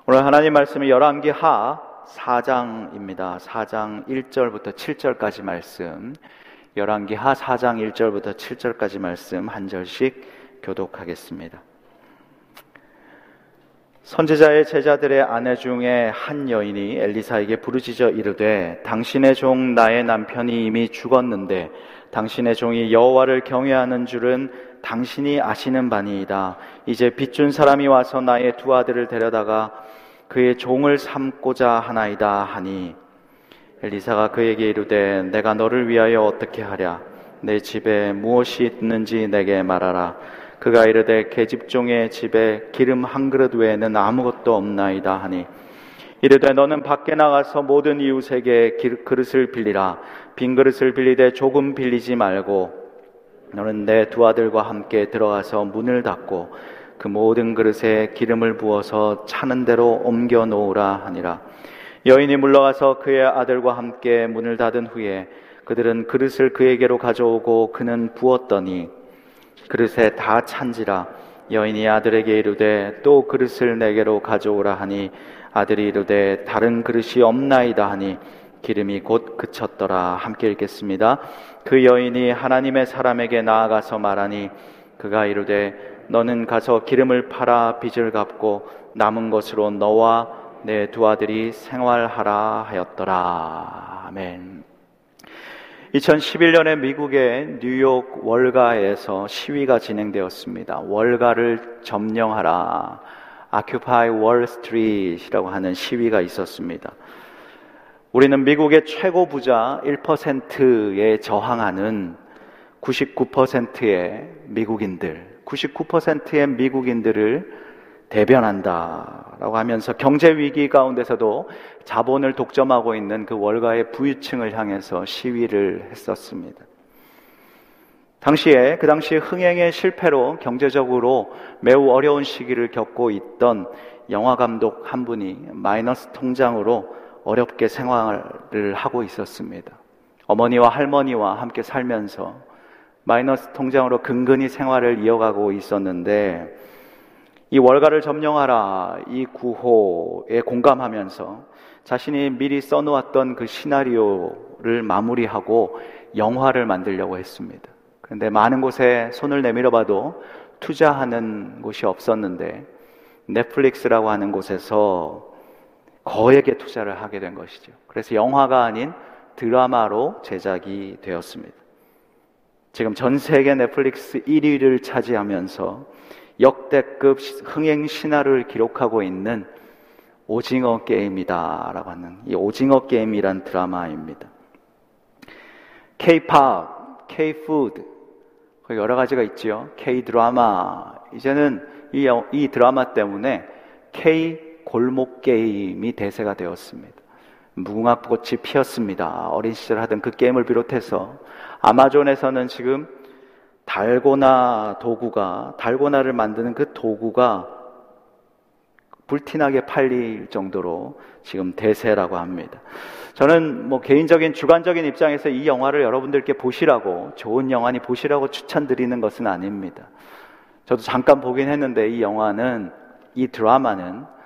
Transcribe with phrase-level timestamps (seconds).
[0.00, 3.38] 오늘 하나님 말씀은 열왕기 하 4장입니다.
[3.38, 6.14] 4장 1절부터 7절까지 말씀.
[6.76, 11.62] 열왕기 하 4장 1절부터 7절까지 말씀 한 절씩 교독하겠습니다.
[14.02, 21.70] 선지자의 제자들의 아내 중에 한 여인이 엘리사에게 부르짖어 이르되 당신의 종 나의 남편이 이미 죽었는데
[22.10, 26.56] 당신의 종이 여호와를 경외하는 줄은 당신이 아시는 바니이다.
[26.86, 29.72] 이제 빚준 사람이 와서 나의 두 아들을 데려다가
[30.28, 32.94] 그의 종을 삼고자 하나이다 하니
[33.82, 37.00] 엘리사가 그에게 이르되 내가 너를 위하여 어떻게 하랴?
[37.40, 40.16] 내 집에 무엇이 있는지 내게 말하라.
[40.60, 45.46] 그가 이르되 계집종의 집에 기름 한 그릇 외에는 아무것도 없나이다 하니
[46.20, 49.98] 이르되 너는 밖에 나가서 모든 이웃에게 그릇을 빌리라.
[50.36, 52.81] 빈 그릇을 빌리되 조금 빌리지 말고
[53.52, 56.50] 너는 내 두 아들과 함께 들어가서 문을 닫고
[56.98, 61.40] 그 모든 그릇에 기름을 부어서 차는 대로 옮겨 놓으라 하니라.
[62.06, 65.28] 여인이 물러가서 그의 아들과 함께 문을 닫은 후에
[65.64, 68.88] 그들은 그릇을 그에게로 가져오고 그는 부었더니
[69.68, 71.06] 그릇에 다 찬지라.
[71.50, 75.10] 여인이 아들에게 이르되 또 그릇을 내게로 가져오라 하니
[75.52, 78.16] 아들이 이르되 다른 그릇이 없나이다 하니
[78.62, 80.16] 기름이 곧 그쳤더라.
[80.20, 81.18] 함께 읽겠습니다
[81.64, 84.50] 그 여인이 하나님의 사람에게 나아가서 말하니
[84.98, 85.74] 그가 이르되
[86.08, 94.62] 너는 가서 기름을 팔아 빚을 갚고 남은 것으로 너와 내 두 아들이 생활하라 하였더라 아멘
[95.94, 100.80] 2011년에 미국의 뉴욕 월가에서 시위가 진행되었습니다.
[100.86, 103.00] 월가를 점령하라.
[103.54, 106.92] Occupy Wall Street이라고 하는 시위가 있었습니다.
[108.12, 112.14] 우리는 미국의 최고 부자 1%에 저항하는
[112.82, 117.62] 99%의 미국인들, 99%의 미국인들을
[118.10, 121.48] 대변한다라고 하면서 경제 위기 가운데서도
[121.86, 126.66] 자본을 독점하고 있는 그 월가의 부유층을 향해서 시위를 했었습니다.
[128.20, 133.68] 당시에 그 당시 흥행의 실패로 경제적으로 매우 어려운 시기를 겪고 있던
[134.10, 139.72] 영화 감독 한 분이 마이너스 통장으로 어렵게 생활을 하고 있었습니다.
[140.26, 142.34] 어머니와 할머니와 함께 살면서
[143.04, 146.56] 마이너스 통장으로 근근히 생활을 이어가고 있었는데
[147.50, 151.44] 이 월가를 점령하라 이 구호에 공감하면서
[151.84, 155.80] 자신이 미리 써놓았던 그 시나리오를 마무리하고
[156.16, 157.68] 영화를 만들려고 했습니다.
[158.00, 160.22] 그런데 많은 곳에 손을 내밀어 봐도
[160.60, 162.66] 투자하는 곳이 없었는데
[163.26, 165.31] 넷플릭스라고 하는 곳에서
[166.04, 167.72] 거액의 투자를 하게 된 것이죠.
[167.86, 168.92] 그래서 영화가 아닌
[169.36, 171.54] 드라마로 제작이 되었습니다.
[172.72, 175.86] 지금 전 세계 넷플릭스 1위를 차지하면서
[176.40, 179.46] 역대급 흥행 신화를 기록하고 있는
[180.26, 184.28] 오징어 게임이다라고 하는 이 오징어 게임이란 드라마입니다.
[185.98, 187.84] K-팝, K-푸드
[188.70, 189.68] 여러 가지가 있지요.
[189.76, 193.46] K-드라마 이제는 이, 이 드라마 때문에
[193.92, 196.94] K 골목 게임이 대세가 되었습니다.
[197.56, 199.28] 무궁화꽃이 피었습니다.
[199.28, 201.18] 어린 시절 하던 그 게임을 비롯해서
[201.60, 202.88] 아마존에서는 지금
[203.66, 207.48] 달고나 도구가 달고나를 만드는 그 도구가
[209.08, 212.62] 불티나게 팔릴 정도로 지금 대세라고 합니다.
[213.12, 219.88] 저는 뭐 개인적인 주관적인 입장에서 이 영화를 여러분들께 보시라고 좋은 영화니 보시라고 추천드리는 것은 아닙니다.
[220.64, 222.72] 저도 잠깐 보긴 했는데 이 영화는
[223.14, 224.21] 이 드라마는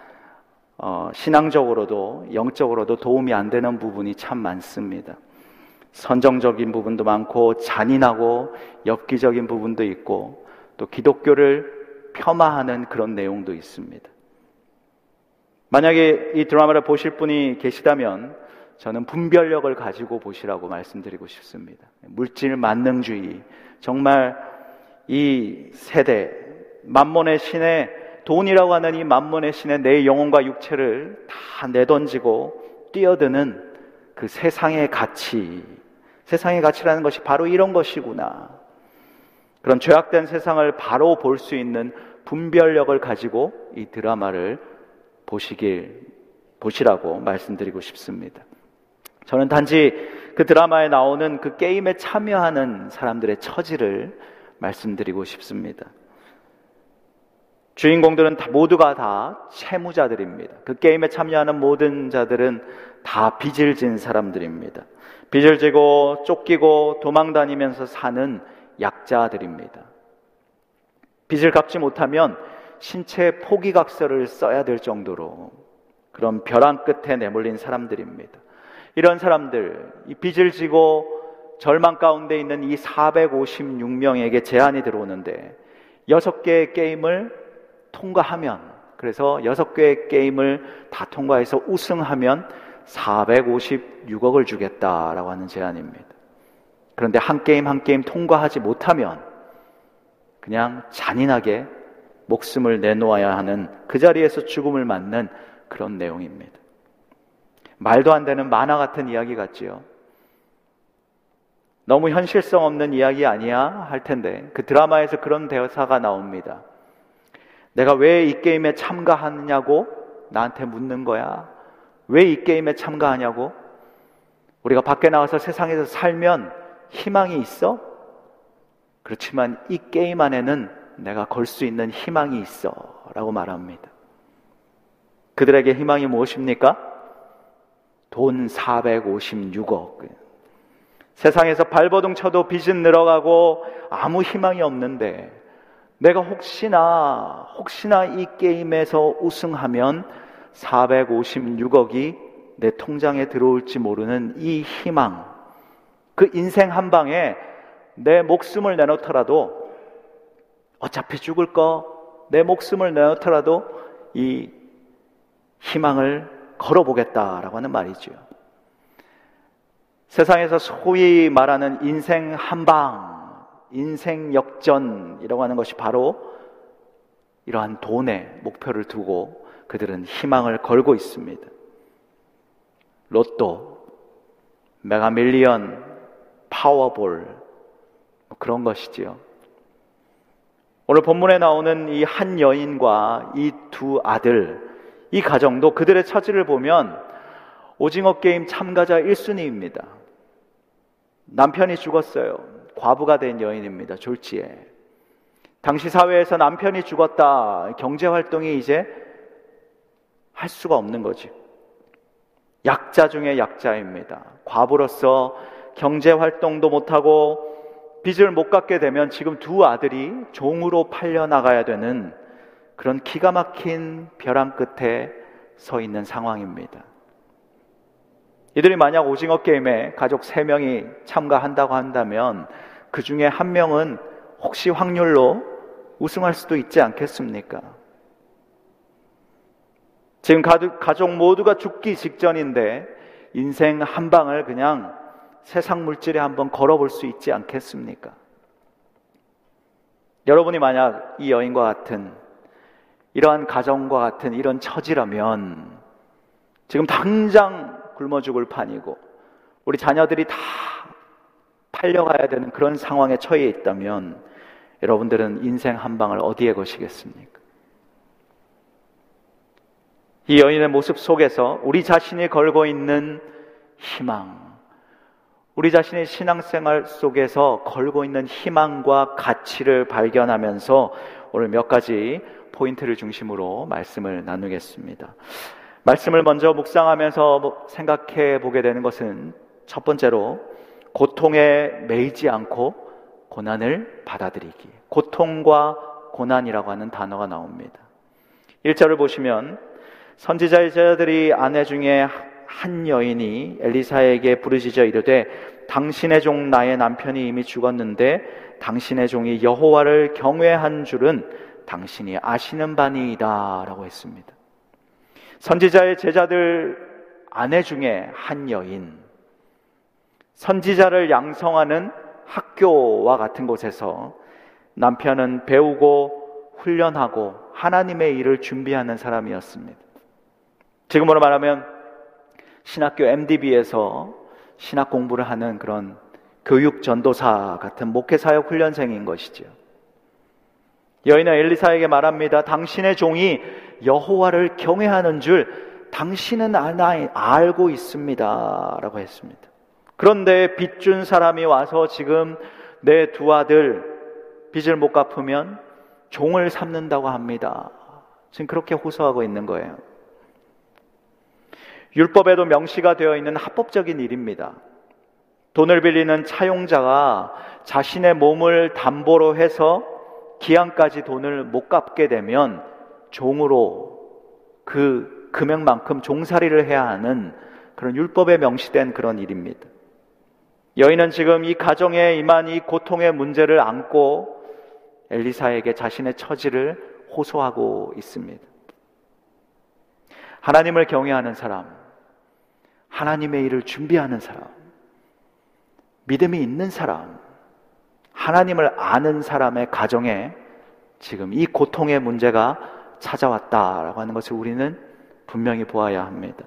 [0.79, 5.17] 어, 신앙적으로도 영적으로도 도움이 안 되는 부분이 참 많습니다.
[5.93, 8.55] 선정적인 부분도 많고 잔인하고
[8.85, 14.09] 엽기적인 부분도 있고 또 기독교를 폄하하는 그런 내용도 있습니다.
[15.71, 18.37] 만약에 이 드라마를 보실 분이 계시다면
[18.77, 21.87] 저는 분별력을 가지고 보시라고 말씀드리고 싶습니다.
[22.03, 23.43] 물질 만능주의.
[23.81, 24.37] 정말
[25.09, 26.31] 이 세대,
[26.83, 33.63] 만몬의 신의 돈이라고 하는 이 만몬의 신의 내 영혼과 육체를 다 내던지고 뛰어드는
[34.17, 35.65] 그 세상의 가치,
[36.25, 38.51] 세상의 가치라는 것이 바로 이런 것이구나.
[39.63, 41.93] 그런 죄악된 세상을 바로 볼 수 있는
[42.25, 44.59] 분별력을 가지고 이 드라마를
[45.25, 46.01] 보시길,
[46.59, 48.43] 보시라고 말씀드리고 싶습니다.
[49.27, 49.93] 저는 단지
[50.35, 54.19] 그 드라마에 나오는 그 게임에 참여하는 사람들의 처지를
[54.59, 55.87] 말씀드리고 싶습니다.
[57.77, 60.55] 주인공들은 다, 모두가 다 채무자들입니다.
[60.65, 62.63] 그 게임에 참여하는 모든 자들은
[63.03, 64.83] 다 빚을 진 사람들입니다.
[65.31, 68.41] 빚을 지고 쫓기고 도망 다니면서 사는
[68.81, 69.83] 약자들입니다.
[71.29, 72.39] 빚을 갚지 못하면
[72.79, 75.53] 신체 포기각서를 써야 될 정도로
[76.13, 78.39] 그런 벼랑 끝에 내몰린 사람들입니다.
[78.95, 81.07] 이런 사람들, 이 빚을 지고
[81.59, 85.55] 절망 가운데 있는 이 456명에게 제안이 들어오는데
[86.09, 87.46] 여섯 개의 게임을
[87.97, 88.61] 통과하면
[88.97, 92.49] 그래서 여섯 개의 게임을 다 통과해서 우승하면
[92.87, 96.05] 456억을 주겠다라고 하는 제안입니다.
[96.95, 99.23] 그런데 한 게임 한 게임 통과하지 못하면
[100.41, 101.67] 그냥 잔인하게
[102.27, 105.29] 목숨을 내놓아야 하는 그 자리에서 죽음을 맞는
[105.69, 106.53] 그런 내용입니다.
[107.79, 109.83] 말도 안 되는 만화 같은 이야기 같지요.
[111.85, 116.63] 너무 현실성 없는 이야기 아니야 할 텐데 그 드라마에서 그런 대사가 나옵니다.
[117.77, 119.87] 내가 왜 이 게임에 참가하느냐고
[120.31, 121.49] 나한테 묻는 거야.
[122.09, 123.53] 왜 이 게임에 참가하냐고?
[124.63, 126.53] 우리가 밖에 나와서 세상에서 살면
[126.89, 127.79] 희망이 있어?
[129.03, 132.73] 그렇지만 이 게임 안에는 내가 걸 수 있는 희망이 있어.
[133.15, 133.91] 라고 말합니다.
[135.35, 136.77] 그들에게 희망이 무엇입니까?
[138.11, 140.09] 돈 456억.
[141.15, 145.36] 세상에서 발버둥 쳐도 빚은 늘어가고 아무 희망이 없는데
[145.99, 150.05] 내가 혹시나, 혹시나 이 게임에서 우승하면
[150.55, 152.17] 456억이
[152.57, 155.25] 내 통장에 들어올지 모르는 이 희망.
[156.15, 157.37] 그 인생 한 방에
[157.95, 159.71] 내 목숨을 내놓더라도
[160.79, 161.97] 어차피 죽을 거
[162.29, 163.65] 내 목숨을 내놓더라도
[164.15, 164.51] 이
[165.61, 166.29] 희망을
[166.59, 168.13] 걸어보겠다라고 하는 말이죠.
[170.09, 173.16] 세상에서 소위 말하는 인생 한 방,
[173.71, 176.35] 인생 역전이라고 하는 것이 바로
[177.47, 181.47] 이러한 돈에 목표를 두고 그들은 희망을 걸고 있습니다.
[183.09, 183.87] 로또,
[184.83, 185.85] 메가밀리언,
[186.51, 187.25] 파워볼,
[188.29, 189.19] 뭐 그런 것이지요.
[190.89, 194.61] 오늘 본문에 나오는 이 한 여인과 이 두 아들,
[195.11, 197.01] 이 가정도 그들의 처지를 보면
[197.79, 199.85] 오징어 게임 참가자 1순위입니다.
[201.27, 202.39] 남편이 죽었어요.
[202.77, 203.97] 과부가 된 여인입니다.
[203.97, 204.67] 졸지에.
[205.61, 207.75] 당시 사회에서 남편이 죽었다.
[207.79, 208.87] 경제 활동이 이제
[210.33, 211.31] 할 수가 없는 거지.
[212.65, 214.25] 약자 중에 약자입니다.
[214.45, 215.37] 과부로서
[215.75, 217.43] 경제 활동도 못하고
[218.03, 222.15] 빚을 못 갚게 되면 지금 두 아들이 종으로 팔려 나가야 되는
[222.77, 225.11] 그런 기가 막힌 벼랑 끝에
[225.57, 226.85] 서 있는 상황입니다.
[228.57, 232.49] 이들이 만약 오징어 게임에 가족 3명이 참가한다고 한다면
[232.91, 233.99] 그 중에 한 명은
[234.41, 235.45] 혹시 확률로
[235.99, 237.61] 우승할 수도 있지 않겠습니까?
[240.23, 242.89] 지금 가족 모두가 죽기 직전인데
[243.35, 244.97] 인생 한 방을 그냥
[245.43, 248.15] 세상 물질에 한번 걸어볼 수 있지 않겠습니까?
[250.27, 252.11] 여러분이 만약 이 여인과 같은
[253.13, 255.79] 이러한 가정과 같은 이런 처지라면
[256.69, 258.97] 지금 당장 굶어 죽을 판이고
[259.65, 260.37] 우리 자녀들이 다
[261.73, 264.23] 팔려가야 되는 그런 상황에 처해 있다면
[264.83, 267.41] 여러분들은 인생 한 방을 어디에 거시겠습니까?
[270.29, 273.21] 이 여인의 모습 속에서 우리 자신이 걸고 있는
[273.79, 274.47] 희망,
[275.55, 280.93] 우리 자신의 신앙생활 속에서 걸고 있는 희망과 가치를 발견하면서
[281.33, 282.21] 오늘 몇 가지
[282.53, 285.15] 포인트를 중심으로 말씀을 나누겠습니다.
[285.87, 289.33] 말씀을 먼저 묵상하면서 뭐 생각해 보게 되는 것은
[289.67, 290.41] 첫 번째로
[290.93, 292.75] 고통에 매이지 않고
[293.29, 294.69] 고난을 받아들이기.
[294.89, 295.77] 고통과
[296.13, 297.79] 고난이라고 하는 단어가 나옵니다.
[298.65, 299.59] 1절을 보시면
[300.17, 302.09] 선지자의 제자들이 아내 중에
[302.47, 305.27] 한 여인이 엘리사에게 부르짖어 이르되
[305.69, 311.31] 당신의 종 나의 남편이 이미 죽었는데 당신의 종이 여호와를 경외한 줄은
[311.67, 314.36] 당신이 아시는 바니이다라고 했습니다.
[315.39, 316.79] 선지자의 제자들
[317.31, 318.99] 아내 중에 한 여인
[320.35, 321.91] 선지자를 양성하는
[322.27, 324.17] 학교와 같은 곳에서
[324.75, 329.79] 남편은 배우고 훈련하고 하나님의 일을 준비하는 사람이었습니다.
[330.89, 331.65] 지금으로 말하면
[332.65, 334.15] 신학교 MDB에서
[334.57, 335.97] 신학 공부를 하는 그런
[336.45, 339.45] 교육 전도사 같은 목회 사역 훈련생인 것이죠.
[341.07, 342.43] 여인은 엘리사에게 말합니다.
[342.43, 343.41] 당신의 종이
[343.85, 346.55] 여호와를 경외하는 줄 당신은
[347.15, 348.79] 알고 있습니다.
[348.83, 349.41] 라고 했습니다.
[349.97, 352.37] 그런데 빚 준 사람이 와서 지금
[352.81, 353.83] 내 두 아들
[354.53, 355.59] 빚을 못 갚으면
[356.11, 357.71] 종을 삼는다고 합니다.
[358.31, 359.77] 지금 그렇게 호소하고 있는 거예요.
[361.95, 364.53] 율법에도 명시가 되어 있는 합법적인 일입니다.
[365.55, 367.33] 돈을 빌리는 차용자가
[367.65, 369.83] 자신의 몸을 담보로 해서
[370.41, 372.63] 기한까지 돈을 못 갚게 되면
[373.17, 374.11] 종으로
[374.65, 377.35] 그 금액만큼 종살이를 해야 하는
[377.75, 379.67] 그런 율법에 명시된 그런 일입니다.
[380.77, 384.45] 여인은 지금 이 가정에 임한 이 고통의 문제를 안고
[385.11, 388.45] 엘리사에게 자신의 처지를 호소하고 있습니다.
[390.41, 391.75] 하나님을 경외하는 사람,
[392.89, 394.45] 하나님의 일을 준비하는 사람,
[396.05, 397.19] 믿음이 있는 사람,
[398.13, 400.33] 하나님을 아는 사람의 가정에
[400.99, 404.79] 지금 이 고통의 문제가 찾아왔다라고 하는 것을 우리는
[405.27, 406.45] 분명히 보아야 합니다.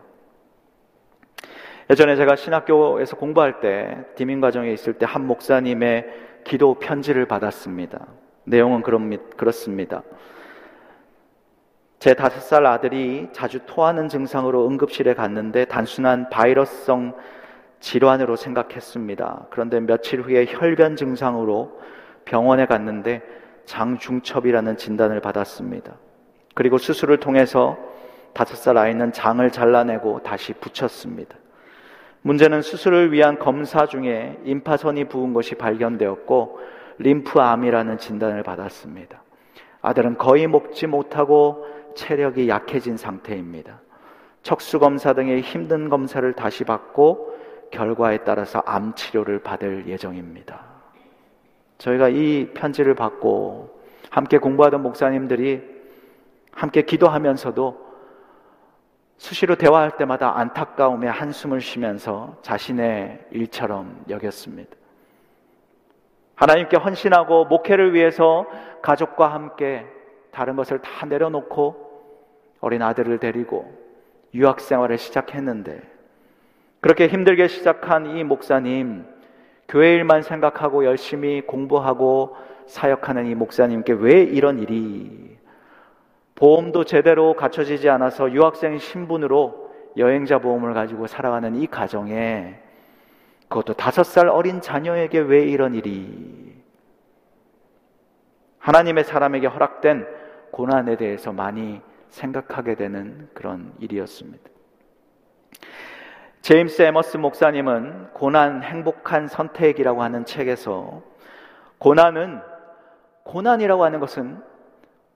[1.90, 6.08] 예전에 제가 신학교에서 공부할 때 디민 과정에 있을 때 한 목사님의
[6.44, 8.06] 기도 편지를 받았습니다.
[8.44, 10.04] 내용은 그렇습니다.
[12.00, 17.16] 제 다섯 살 아들이 자주 토하는 증상으로 응급실에 갔는데 단순한 바이러스성
[17.80, 19.48] 질환으로 생각했습니다.
[19.50, 21.80] 그런데 며칠 후에 혈변 증상으로
[22.24, 23.22] 병원에 갔는데
[23.66, 25.94] 장중첩이라는 진단을 받았습니다.
[26.60, 27.78] 그리고 수술을 통해서
[28.34, 31.38] 다섯 살 아이는 장을 잘라내고 다시 붙였습니다.
[32.22, 36.60] 문제는 수술을 위한 검사 중에 임파선이 부은 것이 발견되었고
[36.98, 39.24] 림프암이라는 진단을 받았습니다.
[39.82, 43.80] 아들은 거의 먹지 못하고 체력이 약해진 상태입니다.
[44.44, 47.38] 척수 검사 등의 힘든 검사를 다시 받고
[47.72, 50.66] 결과에 따라서 암 치료를 받을 예정입니다.
[51.78, 55.69] 저희가 이 편지를 받고 함께 공부하던 목사님들이
[56.52, 57.90] 함께 기도하면서도
[59.18, 64.72] 수시로 대화할 때마다 안타까움에 한숨을 쉬면서 자신의 일처럼 여겼습니다.
[66.36, 68.46] 하나님께 헌신하고 목회를 위해서
[68.82, 69.86] 가족과 함께
[70.32, 71.90] 다른 것을 다 내려놓고
[72.62, 73.74] 어린 아들을 데리고
[74.34, 75.82] 유학 생활을 시작했는데
[76.80, 79.06] 그렇게 힘들게 시작한 이 목사님
[79.68, 82.38] 교회 일만 생각하고 열심히 공부하고
[82.68, 85.38] 사역하는 이 목사님께 왜 이런 일이
[86.40, 92.58] 보험도 제대로 갖춰지지 않아서 유학생 신분으로 여행자 보험을 가지고 살아가는 이 가정에
[93.50, 96.56] 그것도 다섯 살 어린 자녀에게 왜 이런 일이
[98.60, 100.08] 하나님의 사람에게 허락된
[100.52, 104.50] 고난에 대해서 많이 생각하게 되는 그런 일이었습니다.
[106.42, 111.02] 제임스 에머스 목사님은 고난 행복한 선택이라고 하는 책에서
[111.80, 112.40] 고난은
[113.24, 114.49] 고난이라고 하는 것은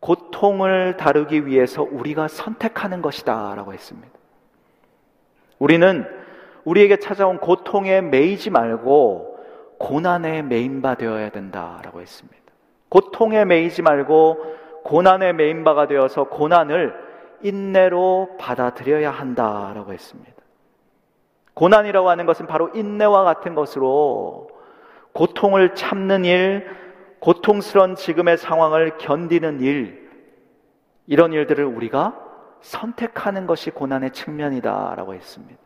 [0.04, 4.10] 고통을 다루기 위해서 우리가 선택하는 것이다 라고 했습니다.
[5.60, 6.06] 우리는
[6.66, 9.40] 우리에게 찾아온 고통에 매이지 말고
[9.80, 12.38] 고난에 매인바 되어야 된다 라고 했습니다.
[12.90, 16.94] 고통에 매이지 말고 고난의 메인바가 되어서 고난을
[17.42, 20.34] 인내로 받아들여야 한다라고 했습니다.
[21.54, 24.50] 고난이라고 하는 것은 바로 인내와 같은 것으로
[25.14, 26.83] 고통을 참는 일,
[27.24, 30.12] 고통스러운 지금의 상황을 견디는 일,
[31.08, 32.20] 이런 일들을 우리가
[32.60, 35.62] 선택하는 것이 고난의 측면이다라고 했습니다.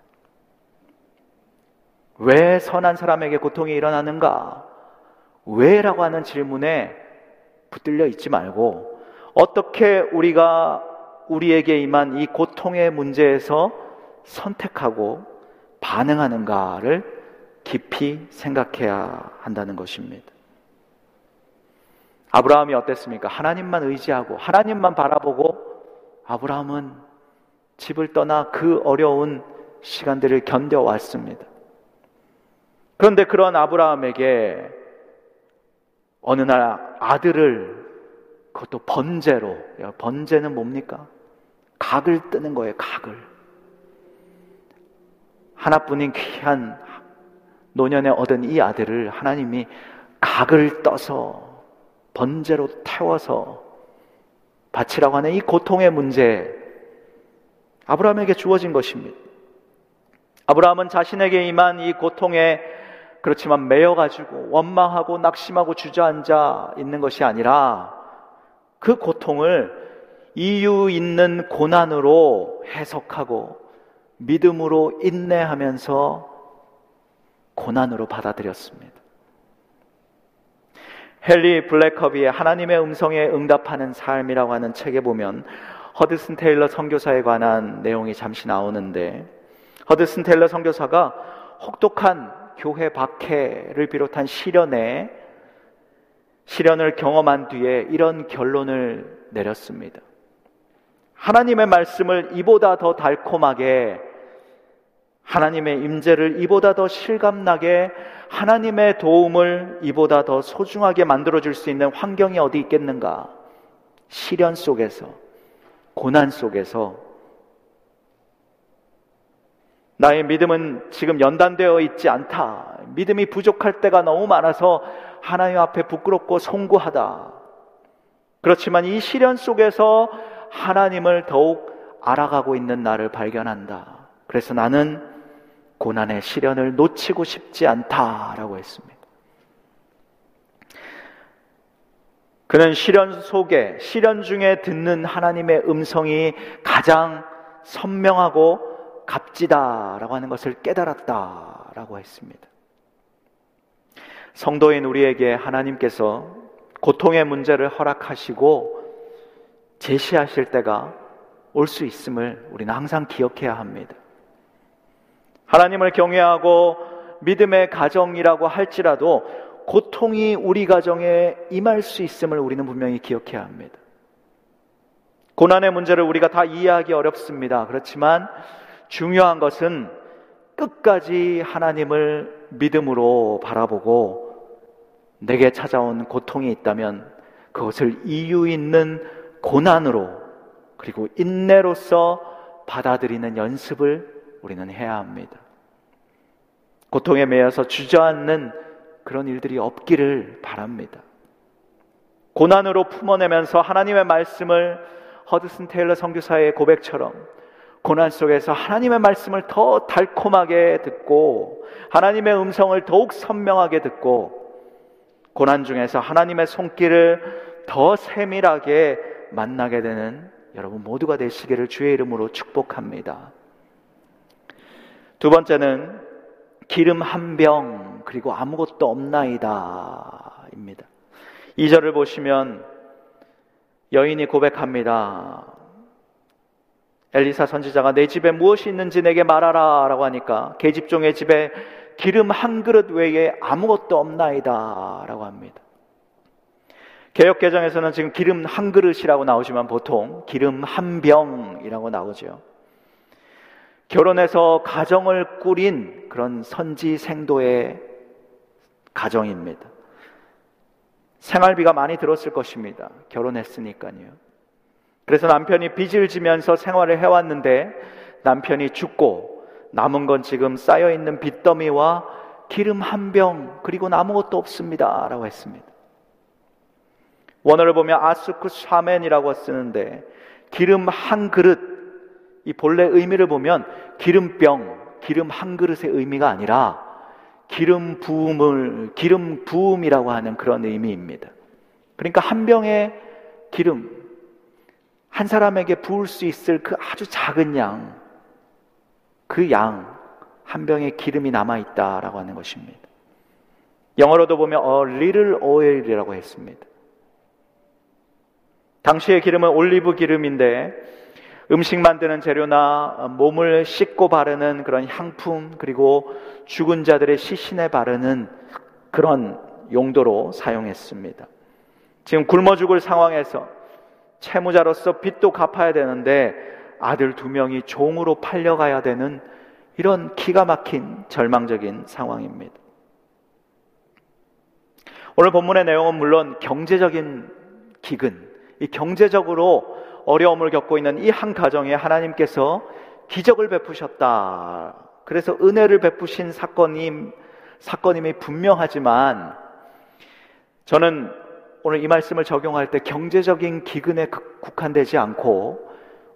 [2.20, 4.68] 왜 선한 사람에게 고통이 일어나는가?
[5.48, 6.96] 왜 라고 하는 질문에
[7.72, 9.02] 붙들려 있지 말고
[9.34, 10.84] 어떻게 우리가
[11.28, 13.72] 우리에게 임한 이 고통의 문제에서
[14.26, 15.24] 선택하고
[15.82, 17.04] 반응하는가를
[17.64, 20.37] 깊이 생각해야 한다는 것입니다.
[22.38, 23.28] 아브라함이 어땠습니까?
[23.28, 25.58] 하나님만 의지하고 하나님만 바라보고
[26.28, 26.94] 아브라함은
[27.78, 29.44] 집을 떠나 그 어려운
[29.82, 31.44] 시간들을 견뎌왔습니다.
[32.98, 34.72] 그런데 그런 아브라함에게
[36.22, 37.88] 어느 날 아들을
[38.54, 39.58] 그것도 번제로.
[39.98, 41.08] 번제는 뭡니까?
[41.80, 43.18] 각을 뜨는 거예요, 각을.
[45.56, 46.80] 하나뿐인 귀한
[47.74, 49.66] 노년에 얻은 이 아들을 하나님이
[50.20, 51.47] 각을 떠서
[52.18, 53.62] 번제로 태워서
[54.72, 56.52] 바치라고 하는 이 고통의 문제,
[57.86, 59.16] 아브라함에게 주어진 것입니다.
[60.48, 62.60] 아브라함은 자신에게 임한 이 고통에
[63.22, 67.94] 그렇지만 매여 가지고 원망하고 낙심하고 주저앉아 있는 것이 아니라
[68.80, 69.72] 그 고통을
[70.34, 73.60] 이유 있는 고난으로 해석하고
[74.18, 76.30] 믿음으로 인내하면서
[77.54, 78.97] 고난으로 받아들였습니다.
[81.30, 85.44] 헨리 블랙커비의 하나님의 음성에 응답하는 삶이라고 하는 책에 보면
[86.00, 89.26] 허드슨 테일러 선교사에 관한 내용이 잠시 나오는데
[89.90, 91.14] 허드슨 테일러 선교사가
[91.64, 95.10] 혹독한 교회 박해를 비롯한 시련에
[96.46, 100.00] 시련을 경험한 뒤에 이런 결론을 내렸습니다.
[101.14, 104.00] 하나님의 말씀을 이보다 더 달콤하게
[105.28, 107.92] 하나님의 임재를 이보다 더 실감나게
[108.30, 113.30] 하나님의 도움을 이보다 더 소중하게 만들어 줄 수 있는 환경이 어디 있겠는가?
[114.08, 115.10] 시련 속에서
[115.94, 116.96] 고난 속에서
[119.98, 122.78] 나의 믿음은 지금 연단되어 있지 않다.
[122.96, 124.82] 믿음이 부족할 때가 너무 많아서
[125.22, 127.34] 하나님 앞에 부끄럽고 송구하다.
[128.42, 130.10] 그렇지만 이 시련 속에서
[130.52, 134.08] 하나님을 더욱 알아가고 있는 나를 발견한다.
[134.28, 135.17] 그래서 나는
[135.78, 138.98] 고난의 시련을 놓치고 싶지 않다라고 했습니다.
[142.48, 147.26] 그는 시련 속에, 시련 중에 듣는 하나님의 음성이 가장
[147.64, 152.48] 선명하고 값지다라고 하는 것을 깨달았다라고 했습니다.
[154.34, 156.36] 성도인 우리에게 하나님께서
[156.80, 158.78] 고통의 문제를 허락하시고
[159.80, 160.94] 제시하실 때가
[161.54, 163.96] 올 수 있음을 우리는 항상 기억해야 합니다.
[165.48, 166.78] 하나님을 경외하고
[167.22, 169.26] 믿음의 가정이라고 할지라도
[169.66, 173.78] 고통이 우리 가정에 임할 수 있음을 우리는 분명히 기억해야 합니다.
[175.36, 177.68] 고난의 문제를 우리가 다 이해하기 어렵습니다.
[177.68, 178.28] 그렇지만
[178.88, 179.90] 중요한 것은
[180.56, 184.28] 끝까지 하나님을 믿음으로 바라보고
[185.20, 187.12] 내게 찾아온 고통이 있다면
[187.52, 189.04] 그것을 이유 있는
[189.42, 190.10] 고난으로
[190.78, 192.22] 그리고 인내로서
[192.68, 195.38] 받아들이는 연습을 우리는 해야 합니다.
[196.90, 198.52] 고통에 매여서 주저앉는
[199.04, 201.02] 그런 일들이 없기를 바랍니다.
[202.34, 204.80] 고난으로 품어내면서 하나님의 말씀을
[205.32, 207.14] 허드슨 테일러 선교사의 고백처럼
[207.82, 214.38] 고난 속에서 하나님의 말씀을 더 달콤하게 듣고 하나님의 음성을 더욱 선명하게 듣고
[215.34, 219.00] 고난 중에서 하나님의 손길을 더 세밀하게
[219.32, 223.32] 만나게 되는 여러분 모두가 되시기를 주의 이름으로 축복합니다.
[225.20, 226.00] 두 번째는
[226.68, 230.48] 기름 한 병, 그리고 아무것도 없나이다.
[230.54, 230.86] 입니다.
[231.58, 232.64] 2절을 보시면
[233.94, 235.46] 여인이 고백합니다.
[237.14, 241.52] 엘리사 선지자가 내 집에 무엇이 있는지 내게 말하라 라고 하니까 계집종의 집에
[241.98, 245.62] 기름 한 그릇 외에 아무것도 없나이다 라고 합니다.
[247.14, 252.42] 개혁개정에서는 지금 기름 한 그릇이라고 나오지만 보통 기름 한 병이라고 나오죠.
[253.88, 257.82] 결혼해서 가정을 꾸린 그런 선지 생도의
[258.94, 259.62] 가정입니다.
[261.20, 262.90] 생활비가 많이 들었을 것입니다.
[263.10, 264.12] 결혼했으니까요.
[265.06, 267.74] 그래서 남편이 빚을 지면서 생활을 해왔는데
[268.24, 272.18] 남편이 죽고 남은 건 지금 쌓여있는 빚더미와
[272.50, 275.08] 기름 한 병, 그리고 아무것도 없습니다.
[275.10, 275.66] 라고 했습니다.
[277.44, 280.04] 원어를 보면 아스쿠 샤멘이라고 쓰는데
[280.52, 281.77] 기름 한 그릇,
[282.48, 283.66] 이 본래 의미를 보면
[283.98, 286.82] 기름병, 기름 한 그릇의 의미가 아니라
[287.50, 291.30] 기름 부음을 기름 부음이라고 하는 그런 의미입니다.
[291.98, 292.94] 그러니까 한 병의
[293.52, 293.92] 기름
[295.10, 298.00] 한 사람에게 부을 수 있을 그 아주 작은 양,
[299.28, 299.98] 그 양,
[300.46, 302.80] 한 병의 기름이 남아 있다라고 하는 것입니다.
[303.98, 306.66] 영어로도 보면 a little oil이라고 했습니다.
[308.84, 311.07] 당시의 기름은 올리브 기름인데
[311.52, 316.14] 음식 만드는 재료나 몸을 씻고 바르는 그런 향품 그리고
[316.46, 318.28] 죽은 자들의 시신에 바르는
[318.92, 319.40] 그런
[319.72, 321.28] 용도로 사용했습니다.
[322.04, 323.48] 지금 굶어 죽을 상황에서
[324.20, 326.34] 채무자로서 빚도 갚아야 되는데
[326.80, 329.22] 아들 두 명이 종으로 팔려가야 되는
[329.78, 332.54] 이런 기가 막힌 절망적인 상황입니다.
[335.16, 337.30] 오늘 본문의 내용은 물론 경제적인
[337.82, 338.30] 기근,
[338.60, 339.78] 이 경제적으로
[340.08, 342.64] 어려움을 겪고 있는 이 한 가정에 하나님께서
[343.10, 344.76] 기적을 베푸셨다.
[345.06, 347.12] 그래서 은혜를 베푸신 사건임,
[347.60, 349.36] 사건임이 분명하지만
[350.66, 351.12] 저는
[351.64, 354.08] 오늘 이 말씀을 적용할 때 경제적인 기근에
[354.42, 355.68] 국한되지 않고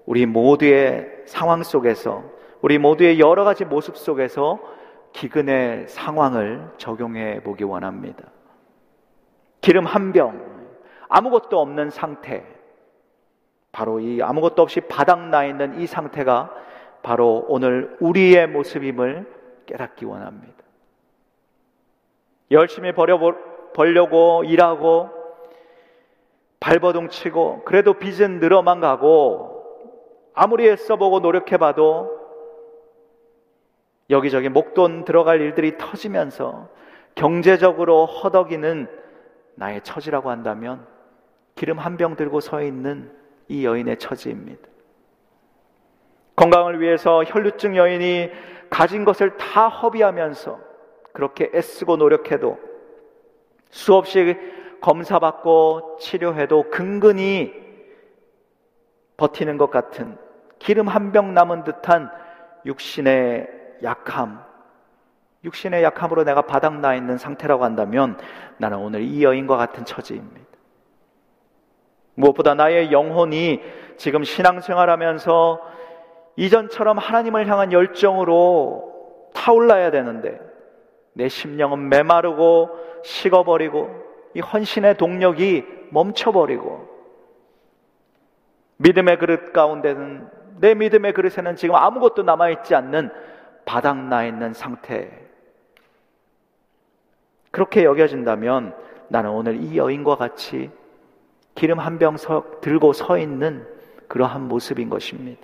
[0.05, 2.23] 우리 모두의 상황 속에서
[2.61, 4.59] 우리 모두의 여러 가지 모습 속에서
[5.13, 8.23] 기근의 상황을 적용해 보기 원합니다.
[9.61, 10.39] 기름 한 병,
[11.09, 12.45] 아무것도 없는 상태,
[13.71, 16.53] 바로 이 아무것도 없이 바닥나 있는 이 상태가
[17.01, 19.25] 바로 오늘 우리의 모습임을
[19.65, 20.53] 깨닫기 원합니다.
[22.51, 23.19] 열심히 벌여
[23.73, 25.09] 벌려고 일하고
[26.59, 29.63] 발버둥 치고 그래도 빚은 늘어만 가고
[30.33, 32.19] 아무리 애써보고 노력해봐도
[34.09, 36.67] 여기저기 목돈 들어갈 일들이 터지면서
[37.15, 38.87] 경제적으로 허덕이는
[39.55, 40.85] 나의 처지라고 한다면
[41.55, 43.11] 기름 한 병 들고 서 있는
[43.51, 44.61] 이 여인의 처지입니다.
[46.37, 48.31] 건강을 위해서 혈류증 여인이
[48.69, 50.59] 가진 것을 다 허비하면서
[51.11, 52.57] 그렇게 애쓰고 노력해도
[53.69, 54.37] 수없이
[54.79, 57.53] 검사받고 치료해도 근근히
[59.17, 60.17] 버티는 것 같은
[60.57, 62.09] 기름 한 병 남은 듯한
[62.65, 64.41] 육신의 약함,
[65.43, 68.17] 육신의 약함으로 내가 바닥나 있는 상태라고 한다면
[68.57, 70.50] 나는 오늘 이 여인과 같은 처지입니다.
[72.15, 73.61] 무엇보다 나의 영혼이
[73.97, 75.61] 지금 신앙생활하면서
[76.35, 80.39] 이전처럼 하나님을 향한 열정으로 타올라야 되는데
[81.13, 82.69] 내 심령은 메마르고
[83.03, 83.89] 식어버리고
[84.33, 86.89] 이 헌신의 동력이 멈춰버리고
[88.77, 90.27] 믿음의 그릇 가운데는
[90.59, 93.11] 내 믿음의 그릇에는 지금 아무것도 남아있지 않는
[93.65, 95.11] 바닥나 있는 상태.
[97.51, 98.75] 그렇게 여겨진다면
[99.09, 100.71] 나는 오늘 이 여인과 같이
[101.55, 102.15] 기름 한 병
[102.61, 103.65] 들고 서 있는
[104.07, 105.41] 그러한 모습인 것입니다.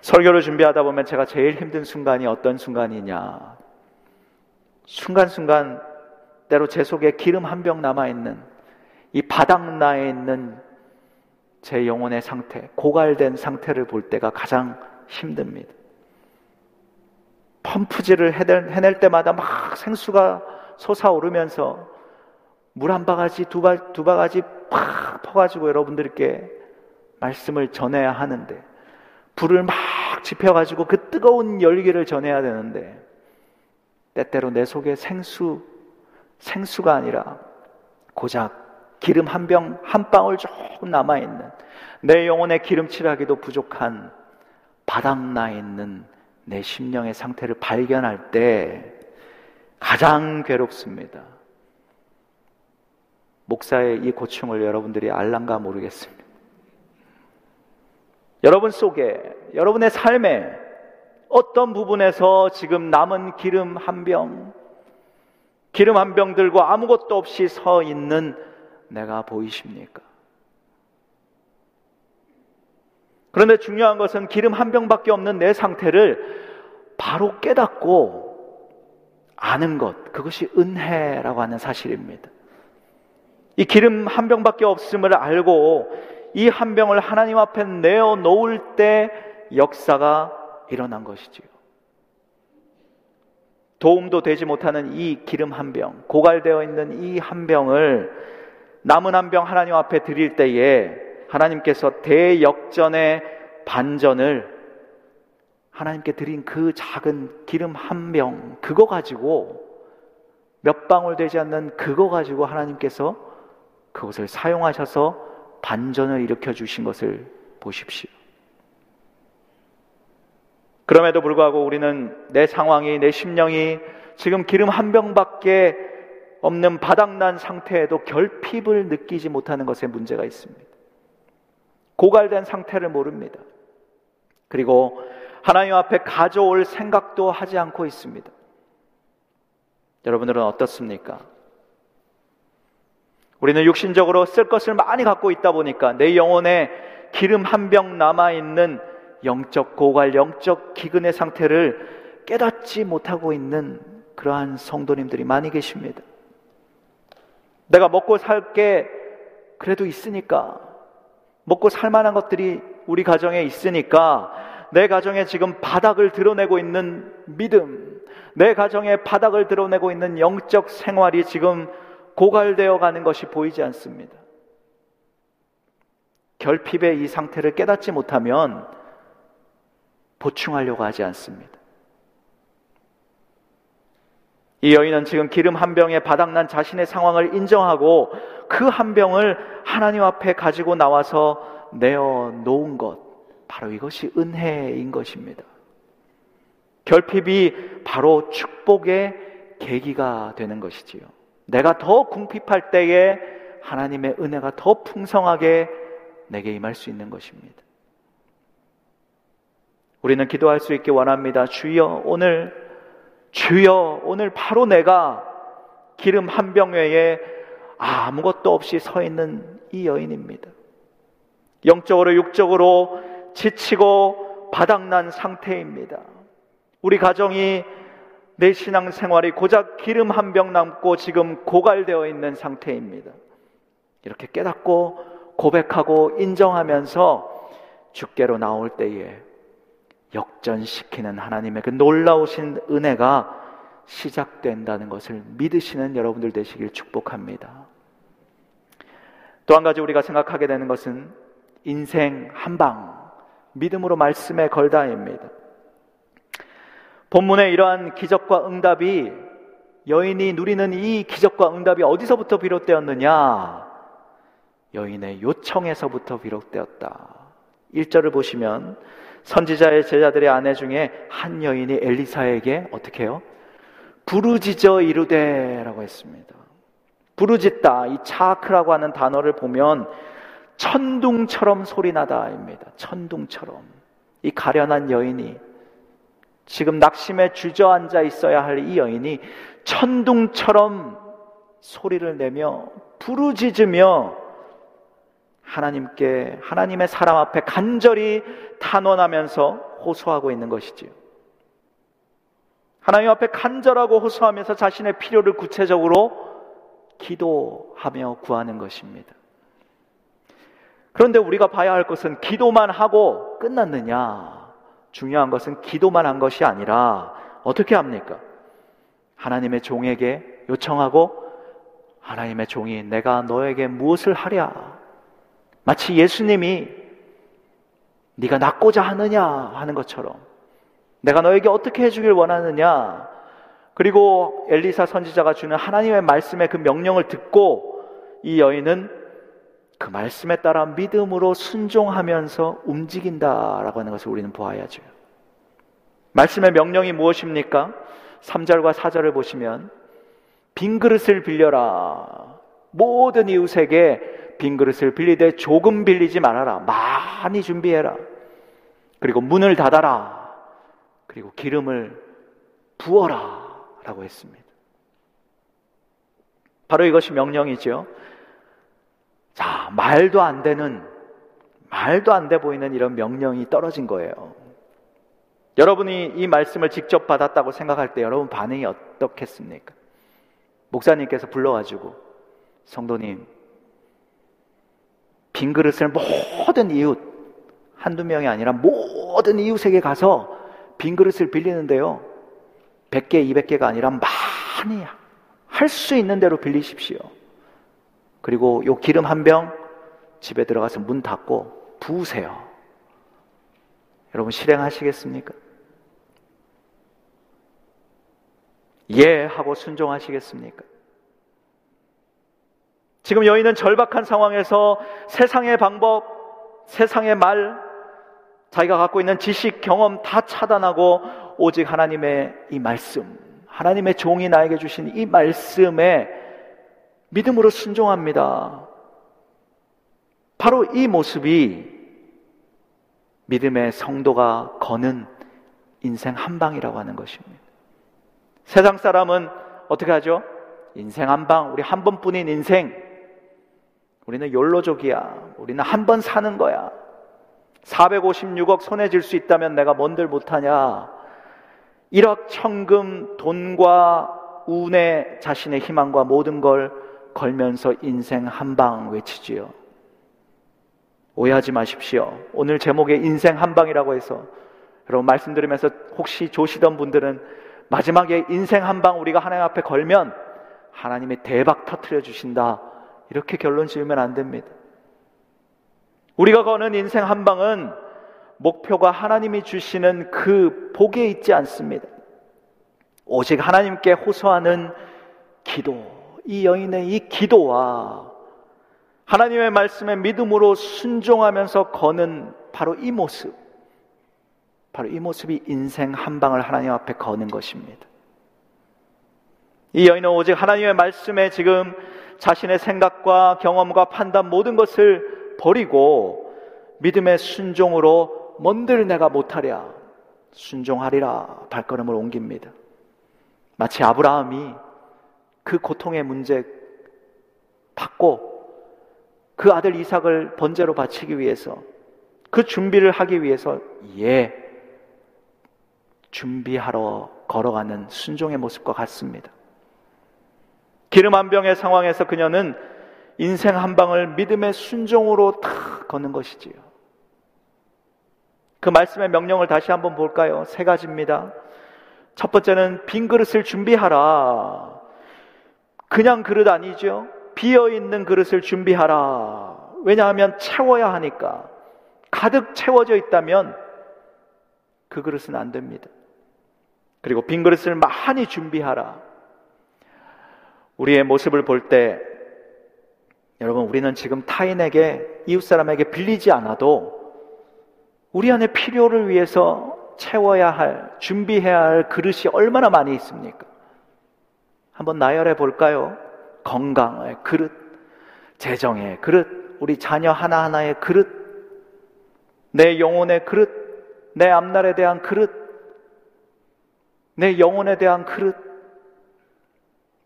[0.00, 3.56] 설교를 준비하다 보면 제가 제일 힘든 순간이 어떤 순간이냐.
[4.86, 5.82] 순간순간
[6.48, 8.38] 때로 제 속에 기름 한 병 남아있는
[9.12, 10.56] 이 바닥나에 있는
[11.60, 15.72] 제 영혼의 상태, 고갈된 상태를 볼 때가 가장 힘듭니다.
[17.62, 20.42] 펌프질을 해낼 때마다 막 생수가
[20.78, 21.97] 솟아오르면서
[22.78, 26.50] 물 한 바가지, 두, 바, 두 바가지 팍 퍼가지고 여러분들께
[27.20, 28.62] 말씀을 전해야 하는데,
[29.34, 29.74] 불을 막
[30.22, 33.04] 지펴가지고 그 뜨거운 열기를 전해야 되는데,
[34.14, 35.62] 때때로 내 속에 생수,
[36.38, 37.38] 생수가 아니라
[38.14, 41.50] 고작 기름 한 병, 한 방울 조금 남아있는
[42.02, 44.12] 내 영혼의 기름칠하기도 부족한
[44.86, 46.04] 바닥나 있는
[46.44, 48.92] 내 심령의 상태를 발견할 때
[49.78, 51.37] 가장 괴롭습니다.
[53.48, 56.22] 목사의 이 고충을 여러분들이 알란가 모르겠습니다.
[58.44, 59.20] 여러분 속에,
[59.54, 60.52] 여러분의 삶에
[61.30, 64.52] 어떤 부분에서 지금 남은 기름 한 병,
[65.72, 68.36] 기름 한 병 들고 아무것도 없이 서 있는
[68.88, 70.02] 내가 보이십니까?
[73.30, 78.28] 그런데 중요한 것은 기름 한 병밖에 없는 내 상태를 바로 깨닫고
[79.36, 82.28] 아는 것, 그것이 은혜라고 하는 사실입니다.
[83.58, 85.90] 이 기름 한 병밖에 없음을 알고
[86.34, 89.10] 이 한 병을 하나님 앞에 내어 놓을 때
[89.54, 90.32] 역사가
[90.70, 91.46] 일어난 것이지요.
[93.80, 98.12] 도움도 되지 못하는 이 기름 한 병, 고갈되어 있는 이 한 병을
[98.82, 100.96] 남은 한 병 하나님 앞에 드릴 때에
[101.28, 103.22] 하나님께서 대역전의
[103.64, 104.56] 반전을
[105.70, 109.64] 하나님께 드린 그 작은 기름 한 병, 그거 가지고
[110.60, 113.27] 몇 방울 되지 않는 그거 가지고 하나님께서
[113.98, 117.26] 그것을 사용하셔서 반전을 일으켜 주신 것을
[117.58, 118.08] 보십시오.
[120.86, 123.80] 그럼에도 불구하고 우리는 내 상황이, 내 심령이
[124.14, 125.76] 지금 기름 한 병밖에
[126.42, 130.64] 없는 바닥난 상태에도 결핍을 느끼지 못하는 것에 문제가 있습니다.
[131.96, 133.40] 고갈된 상태를 모릅니다.
[134.46, 135.02] 그리고
[135.42, 138.30] 하나님 앞에 가져올 생각도 하지 않고 있습니다.
[140.06, 141.18] 여러분들은 어떻습니까?
[143.40, 146.70] 우리는 육신적으로 쓸 것을 많이 갖고 있다 보니까 내 영혼에
[147.12, 148.80] 기름 한 병 남아있는
[149.24, 153.80] 영적 고갈, 영적 기근의 상태를 깨닫지 못하고 있는
[154.14, 156.02] 그러한 성도님들이 많이 계십니다.
[157.66, 158.88] 내가 먹고 살 게
[159.58, 160.60] 그래도 있으니까,
[161.44, 164.32] 먹고 살 만한 것들이 우리 가정에 있으니까,
[164.70, 168.00] 내 가정에 지금 바닥을 드러내고 있는 믿음,
[168.34, 171.68] 내 가정에 바닥을 드러내고 있는 영적 생활이 지금
[172.18, 174.12] 고갈되어 가는 것이 보이지 않습니다.
[176.40, 178.66] 결핍의 이 상태를 깨닫지 못하면
[180.18, 181.56] 보충하려고 하지 않습니다.
[184.62, 188.10] 이 여인은 지금 기름 한 병에 바닥난 자신의 상황을 인정하고
[188.48, 192.98] 그 한 병을 하나님 앞에 가지고 나와서 내어 놓은 것.
[193.46, 195.44] 바로 이것이 은혜인 것입니다.
[196.84, 199.14] 결핍이 바로 축복의
[199.60, 201.17] 계기가 되는 것이지요.
[201.48, 203.18] 내가 더 궁핍할 때에
[203.62, 205.68] 하나님의 은혜가 더 풍성하게
[206.26, 207.62] 내게 임할 수 있는 것입니다.
[210.02, 211.46] 우리는 기도할 수 있게 원합니다.
[211.46, 212.54] 주여, 오늘,
[213.32, 215.24] 주여, 오늘 바로 내가
[215.96, 217.18] 기름 한병 외에
[217.78, 220.50] 아무것도 없이 서 있는 이 여인입니다.
[221.64, 223.02] 영적으로, 육적으로
[223.34, 225.98] 지치고 바닥난 상태입니다.
[226.82, 227.64] 우리 가정이
[228.40, 233.10] 내 신앙 생활이 고작 기름 한 병 남고 지금 고갈되어 있는 상태입니다.
[234.04, 237.50] 이렇게 깨닫고 고백하고 인정하면서
[237.92, 239.20] 주께로 나올 때에
[240.14, 243.34] 역전시키는 하나님의 그 놀라우신 은혜가
[243.86, 247.66] 시작된다는 것을 믿으시는 여러분들 되시길 축복합니다.
[249.46, 251.10] 또 한 가지 우리가 생각하게 되는 것은
[251.64, 253.10] 인생 한 방,
[253.54, 255.28] 믿음으로 말씀에 걸다입니다.
[257.10, 259.12] 본문의 이러한 기적과 응답이
[259.86, 263.66] 여인이 누리는 이 기적과 응답이 어디서부터 비롯되었느냐?
[264.74, 267.08] 여인의 요청에서부터 비롯되었다.
[267.74, 268.76] 1절을 보시면
[269.22, 273.22] 선지자의 제자들의 아내 중에 한 여인이 엘리사에게 어떻게 해요?
[274.04, 276.34] 부르짖어 이르되라고 했습니다.
[277.16, 279.88] 부르짖다 이 차크라고 하는 단어를 보면
[280.56, 282.72] 천둥처럼 소리나다입니다.
[282.76, 283.62] 천둥처럼
[284.22, 285.47] 이 가련한 여인이
[286.48, 289.20] 지금 낙심에 주저앉아 있어야 할 이 여인이
[289.64, 290.98] 천둥처럼
[291.60, 294.16] 소리를 내며 부르짖으며
[295.42, 298.22] 하나님께 하나님의 사람 앞에 간절히
[298.60, 299.52] 탄원하면서
[299.84, 300.90] 호소하고 있는 것이지요.
[302.80, 306.12] 하나님 앞에 간절하고 호소하면서 자신의 필요를 구체적으로
[306.98, 309.14] 기도하며 구하는 것입니다.
[310.92, 314.37] 그런데 우리가 봐야 할 것은 기도만 하고 끝났느냐?
[314.98, 318.18] 중요한 것은 기도만 한 것이 아니라 어떻게 합니까?
[319.14, 321.24] 하나님의 종에게 요청하고
[322.00, 324.76] 하나님의 종이 내가 너에게 무엇을 하랴?
[325.62, 326.68] 마치 예수님이
[328.16, 330.16] 네가 낫고자 하느냐 하는 것처럼
[331.00, 333.08] 내가 너에게 어떻게 해주길 원하느냐
[333.74, 337.84] 그리고 엘리사 선지자가 주는 하나님의 말씀의 그 명령을 듣고
[338.24, 338.90] 이 여인은
[339.78, 344.82] 그 말씀에 따라 믿음으로 순종하면서 움직인다라고 하는 것을 우리는 보아야죠.
[346.12, 347.72] 말씀의 명령이 무엇입니까?
[348.20, 349.70] 3절과 4절을 보시면
[350.54, 352.38] 빈 그릇을 빌려라.
[352.72, 356.58] 모든 이웃에게 빈 그릇을 빌리되 조금 빌리지 말아라.
[356.58, 357.96] 많이 준비해라.
[358.98, 360.34] 그리고 문을 닫아라.
[361.06, 362.02] 그리고 기름을
[362.78, 363.46] 부어라.
[363.84, 364.44] 라고 했습니다.
[366.66, 367.86] 바로 이것이 명령이죠.
[369.38, 370.82] 자, 말도 안 되는,
[371.70, 374.34] 말도 안 돼 보이는 이런 명령이 떨어진 거예요.
[375.56, 379.74] 여러분이 이 말씀을 직접 받았다고 생각할 때 여러분 반응이 어떻겠습니까?
[380.70, 381.94] 목사님께서 불러가지고,
[382.64, 383.28] 성도님,
[385.32, 386.98] 빈 그릇을 모든 이웃,
[387.76, 390.36] 한두 명이 아니라 모든 이웃에게 가서
[390.78, 392.04] 빈 그릇을 빌리는데요.
[392.90, 394.82] 100개, 200개가 아니라 많이
[395.46, 396.98] 할 수 있는 대로 빌리십시오.
[398.28, 399.50] 그리고 요 기름 한 병
[400.20, 402.46] 집에 들어가서 문 닫고 부으세요.
[404.14, 405.32] 여러분 실행하시겠습니까?
[408.90, 410.62] 예 하고 순종하시겠습니까?
[413.02, 416.04] 지금 여인은 절박한 상황에서 세상의 방법,
[416.66, 417.58] 세상의 말,
[418.50, 421.00] 자기가 갖고 있는 지식, 경험 다 차단하고
[421.38, 426.17] 오직 하나님의 이 말씀, 하나님의 종이 나에게 주신 이 말씀에
[427.10, 428.66] 믿음으로 순종합니다.
[430.36, 431.78] 바로 이 모습이
[433.26, 435.06] 믿음의 성도가 거는
[435.82, 437.38] 인생 한 방이라고 하는 것입니다.
[438.44, 439.28] 세상 사람은
[439.68, 440.22] 어떻게 하죠?
[440.74, 442.74] 인생 한 방, 우리 한 번뿐인 인생.
[444.06, 445.34] 우리는 욜로족이야.
[445.36, 446.70] 우리는 한 번 사는 거야.
[447.64, 450.90] 456억 손에 쥘 수 있다면 내가 뭔들 못하냐.
[451.92, 456.72] 1억 천금 돈과 운에 자신의 희망과 모든 걸
[457.18, 459.52] 걸면서 인생 한 방 외치지요.
[461.16, 462.16] 오해하지 마십시오.
[462.32, 464.24] 오늘 제목에 인생 한 방이라고 해서
[464.88, 467.20] 여러분 말씀 들으면서 혹시 조시던 분들은
[467.68, 470.14] 마지막에 인생 한 방 우리가 하나님 앞에 걸면
[470.70, 472.62] 하나님의 대박 터트려 주신다.
[473.10, 474.46] 이렇게 결론 지으면 안 됩니다.
[476.16, 477.72] 우리가 거는 인생 한 방은
[478.36, 481.86] 목표가 하나님이 주시는 그 복에 있지 않습니다.
[483.06, 484.70] 오직 하나님께 호소하는
[485.42, 485.84] 기도,
[486.28, 488.12] 이 여인의 이 기도와
[489.06, 493.34] 하나님의 말씀에 믿음으로 순종하면서 거는 바로 이 모습,
[494.70, 497.86] 바로 이 모습이 인생 한 방을 하나님 앞에 거는 것입니다.
[499.72, 501.74] 이 여인은 오직 하나님의 말씀에 지금
[502.18, 506.34] 자신의 생각과 경험과 판단 모든 것을 버리고
[506.80, 509.66] 믿음의 순종으로 뭔들 내가 못하랴
[510.32, 512.50] 순종하리라 발걸음을 옮깁니다.
[513.56, 514.67] 마치 아브라함이
[515.48, 516.44] 그 고통의 문제
[517.74, 518.28] 받고
[519.34, 521.62] 그 아들 이삭을 번제로 바치기 위해서
[522.30, 523.58] 그 준비를 하기 위해서
[523.96, 524.34] 예
[526.10, 529.32] 준비하러 걸어가는 순종의 모습과 같습니다.
[530.90, 532.54] 기름 한 병의 상황에서 그녀는
[533.16, 536.52] 인생 한 방을 믿음의 순종으로 탁 거는 것이지요.
[538.60, 540.44] 그 말씀의 명령을 다시 한번 볼까요?
[540.44, 541.32] 세 가지입니다.
[542.16, 544.77] 첫 번째는 빈 그릇을 준비하라.
[545.88, 547.06] 그냥 그릇 아니죠.
[547.34, 549.56] 비어 있는 그릇을 준비하라.
[549.84, 551.48] 왜냐하면 채워야 하니까.
[552.10, 553.54] 가득 채워져 있다면
[554.88, 555.88] 그 그릇은 안 됩니다.
[557.00, 559.00] 그리고 빈 그릇을 많이 준비하라.
[560.76, 562.00] 우리의 모습을 볼 때
[563.40, 567.14] 여러분 우리는 지금 타인에게 이웃 사람에게 빌리지 않아도
[568.12, 573.46] 우리 안에 필요를 위해서 채워야 할 준비해야 할 그릇이 얼마나 많이 있습니까?
[574.78, 575.96] 한번 나열해 볼까요?
[576.44, 577.50] 건강의 그릇,
[578.38, 579.26] 재정의 그릇,
[579.58, 581.08] 우리 자녀 하나하나의 그릇,
[582.52, 583.50] 내 영혼의 그릇,
[584.14, 585.32] 내 앞날에 대한 그릇,
[587.16, 588.36] 내 영혼에 대한 그릇,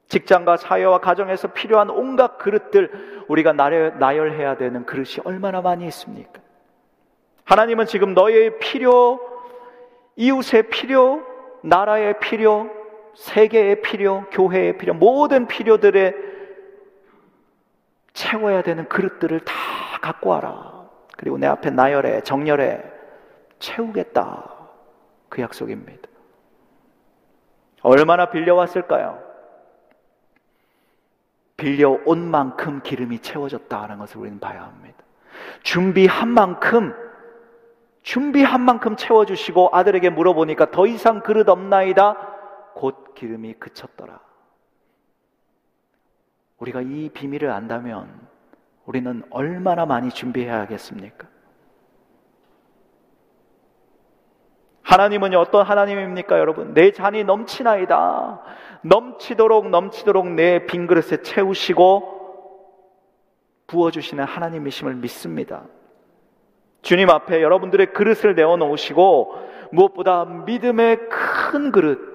[0.08, 6.40] 직장과 사회와 가정에서 필요한 온갖 그릇들 우리가 나열 해야 되는 그릇이 얼마나 많이 있습니까?
[7.44, 9.20] 하나님은 지금 너의 필요,
[10.16, 11.20] 이웃의 필요,
[11.62, 12.80] 나라의 필요,
[13.14, 16.14] 세계의 필요, 교회의 필요, 모든 필요들에
[18.12, 19.52] 채워야 되는 그릇들을 다
[20.00, 20.88] 갖고 와라.
[21.16, 22.82] 그리고 내 앞에 나열해, 정렬해,
[23.58, 24.50] 채우겠다.
[25.28, 26.08] 그 약속입니다.
[27.82, 29.22] 얼마나 빌려왔을까요?
[31.56, 34.98] 빌려온 만큼 기름이 채워졌다는 것을 우리는 봐야 합니다.
[35.62, 36.94] 준비한 만큼,
[38.02, 42.31] 준비한 만큼 채워주시고 아들에게 물어보니까 더 이상 그릇 없나이다.
[42.74, 44.20] 곧 기름이 그쳤더라.
[46.58, 48.28] 우리가 이 비밀을 안다면
[48.86, 51.28] 우리는 얼마나 많이 준비해야겠습니까?
[54.82, 56.74] 하나님은 어떤 하나님입니까, 여러분?
[56.74, 58.42] 내 잔이 넘치나이다.
[58.82, 62.20] 넘치도록 넘치도록 내 빈 그릇에 채우시고
[63.68, 65.64] 부어주시는 하나님이심을 믿습니다.
[66.82, 69.38] 주님 앞에 여러분들의 그릇을 내어놓으시고
[69.70, 72.11] 무엇보다 믿음의 큰 그릇,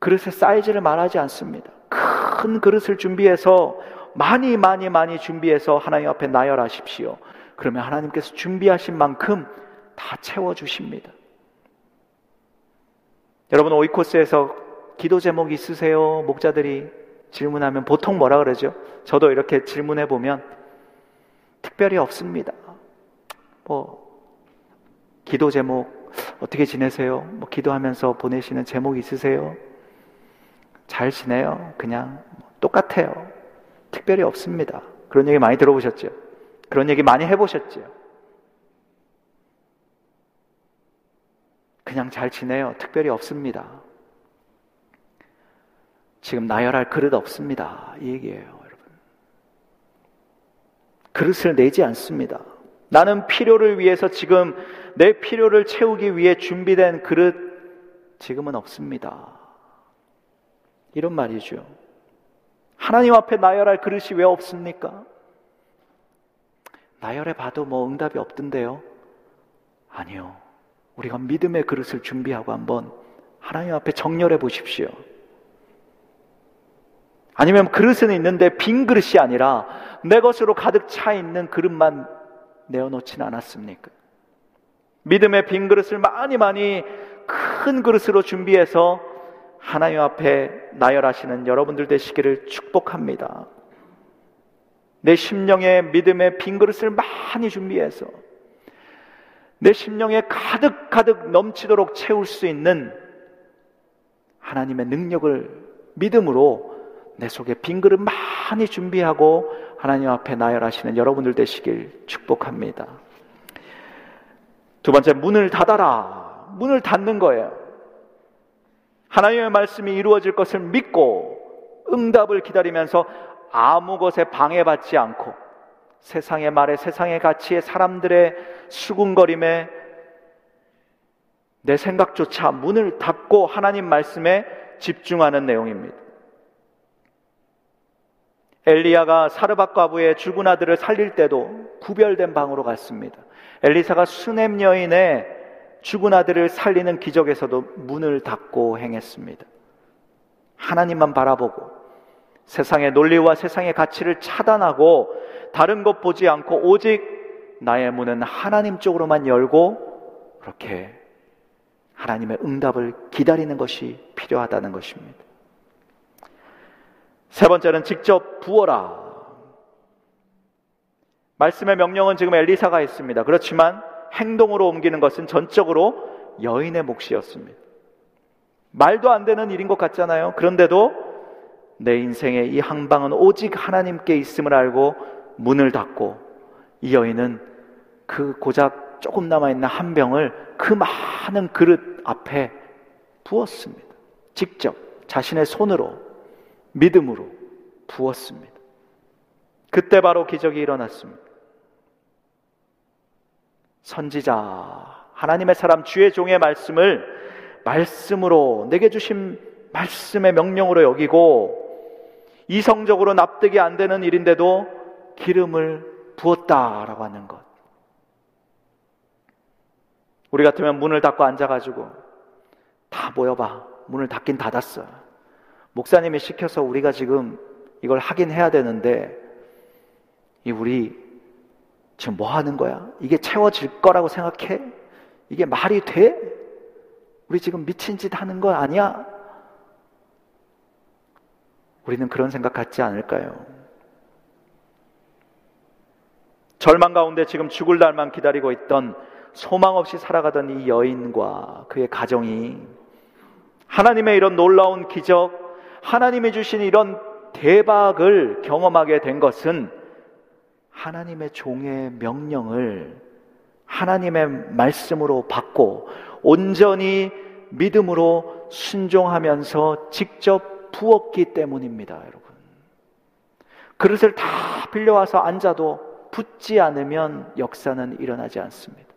[0.00, 1.70] 그릇의 사이즈를 말하지 않습니다.
[1.88, 3.78] 큰 그릇을 준비해서
[4.14, 7.18] 많이 많이 많이 준비해서 하나님 앞에 나열하십시오.
[7.54, 9.46] 그러면 하나님께서 준비하신 만큼
[9.94, 11.12] 다 채워주십니다.
[13.52, 14.56] 여러분 오이코스에서
[14.96, 16.22] 기도 제목 있으세요?
[16.26, 16.88] 목자들이
[17.30, 18.74] 질문하면 보통 뭐라 그러죠?
[19.04, 20.42] 저도 이렇게 질문해 보면
[21.62, 22.52] 특별히 없습니다.
[23.64, 24.08] 뭐
[25.24, 26.10] 기도 제목
[26.40, 27.20] 어떻게 지내세요?
[27.32, 29.56] 뭐 기도하면서 보내시는 제목 있으세요?
[30.90, 31.72] 잘 지내요?
[31.78, 32.20] 그냥
[32.60, 33.30] 똑같아요.
[33.92, 34.82] 특별히 없습니다.
[35.08, 36.08] 그런 얘기 많이 들어보셨죠?
[36.68, 37.80] 그런 얘기 많이 해보셨죠?
[41.84, 42.74] 그냥 잘 지내요.
[42.78, 43.82] 특별히 없습니다.
[46.20, 47.94] 지금 나열할 그릇 없습니다.
[48.00, 48.78] 이 얘기예요, 여러분.
[51.12, 52.40] 그릇을 내지 않습니다.
[52.88, 54.56] 나는 필요를 위해서 지금
[54.96, 57.36] 내 필요를 채우기 위해 준비된 그릇
[58.18, 59.39] 지금은 없습니다.
[60.94, 61.64] 이런 말이죠.
[62.76, 65.04] 하나님 앞에 나열할 그릇이 왜 없습니까?
[67.00, 68.82] 나열해 봐도 뭐 응답이 없던데요?
[69.90, 70.36] 아니요.
[70.96, 72.92] 우리가 믿음의 그릇을 준비하고 한번
[73.38, 74.88] 하나님 앞에 정렬해 보십시오.
[77.34, 79.66] 아니면 그릇은 있는데 빈 그릇이 아니라
[80.04, 82.06] 내 것으로 가득 차 있는 그릇만
[82.66, 83.90] 내어놓지는 않았습니까?
[85.04, 86.82] 믿음의 빈 그릇을 많이 많이
[87.26, 89.00] 큰 그릇으로 준비해서
[89.60, 93.46] 하나님 앞에 나열하시는 여러분들 되시기를 축복합니다.
[95.02, 98.06] 내 심령의 믿음의 빈 그릇을 많이 준비해서
[99.58, 102.92] 내 심령에 가득 가득 넘치도록 채울 수 있는
[104.40, 105.50] 하나님의 능력을
[105.94, 106.70] 믿음으로
[107.16, 112.86] 내 속에 빈 그릇 많이 준비하고 하나님 앞에 나열하시는 여러분들 되시길 축복합니다.
[114.82, 116.54] 두 번째, 문을 닫아라.
[116.58, 117.59] 문을 닫는 거예요.
[119.10, 121.36] 하나님의 말씀이 이루어질 것을 믿고
[121.92, 123.04] 응답을 기다리면서
[123.52, 125.34] 아무 것에 방해받지 않고
[125.98, 128.36] 세상의 말에 세상의 가치에 사람들의
[128.68, 129.68] 수군거림에
[131.62, 134.46] 내 생각조차 문을 닫고 하나님 말씀에
[134.78, 135.94] 집중하는 내용입니다.
[138.66, 143.18] 엘리야가 사르밧 과부의 죽은 아들을 살릴 때도 구별된 방으로 갔습니다.
[143.62, 145.39] 엘리사가 수넴 여인의
[145.82, 149.44] 죽은 아들을 살리는 기적에서도 문을 닫고 행했습니다.
[150.56, 151.70] 하나님만 바라보고
[152.44, 155.14] 세상의 논리와 세상의 가치를 차단하고
[155.52, 157.00] 다른 것 보지 않고 오직
[157.60, 160.94] 나의 문은 하나님 쪽으로만 열고 그렇게
[161.94, 165.18] 하나님의 응답을 기다리는 것이 필요하다는 것입니다.
[167.28, 169.10] 세 번째는 직접 부어라.
[171.36, 173.22] 말씀의 명령은 지금 엘리사가 했습니다.
[173.22, 176.08] 그렇지만 행동으로 옮기는 것은 전적으로
[176.42, 177.58] 여인의 몫이었습니다.
[178.72, 180.34] 말도 안 되는 일인 것 같잖아요.
[180.36, 180.92] 그런데도
[181.78, 184.94] 내 인생의 이 항방은 오직 하나님께 있음을 알고
[185.36, 186.18] 문을 닫고
[186.82, 187.40] 이 여인은
[188.06, 192.52] 그 고작 조금 남아있는 한 병을 그 많은 그릇 앞에
[193.24, 193.86] 부었습니다.
[194.34, 195.98] 직접 자신의 손으로
[196.72, 197.28] 믿음으로
[197.86, 198.52] 부었습니다.
[199.70, 201.29] 그때 바로 기적이 일어났습니다.
[203.82, 207.20] 선지자, 하나님의 사람, 주의 종의 말씀을
[207.64, 209.38] 말씀으로 내게 주신
[209.72, 211.60] 말씀의 명령으로 여기고
[212.48, 214.66] 이성적으로 납득이 안 되는 일인데도
[215.16, 217.40] 기름을 부었다라고 하는 것.
[220.30, 221.88] 우리 같으면 문을 닫고 앉아가지고
[222.88, 223.66] 다 모여봐.
[223.86, 224.84] 문을 닫긴 닫았어.
[225.72, 227.38] 목사님이 시켜서 우리가 지금
[227.82, 229.16] 이걸 하긴 해야 되는데,
[230.44, 231.09] 이 우리
[232.00, 232.88] 지금 뭐 하는 거야?
[232.98, 234.62] 이게 채워질 거라고 생각해?
[235.28, 236.18] 이게 말이 돼?
[237.28, 239.06] 우리 지금 미친 짓 하는 거 아니야?
[241.84, 243.44] 우리는 그런 생각 갖지 않을까요?
[246.58, 248.96] 절망 가운데 지금 죽을 날만 기다리고 있던
[249.34, 252.66] 소망 없이 살아가던 이 여인과 그의 가정이
[253.66, 256.98] 하나님의 이런 놀라운 기적, 하나님이 주신 이런
[257.34, 259.79] 대박을 경험하게 된 것은
[260.80, 262.96] 하나님의 종의 명령을
[263.66, 265.88] 하나님의 말씀으로 받고
[266.22, 267.12] 온전히
[267.50, 272.22] 믿음으로 순종하면서 직접 부었기 때문입니다, 여러분.
[273.76, 274.24] 그릇을 다
[274.72, 278.88] 빌려와서 앉아도 붙지 않으면 역사는 일어나지 않습니다.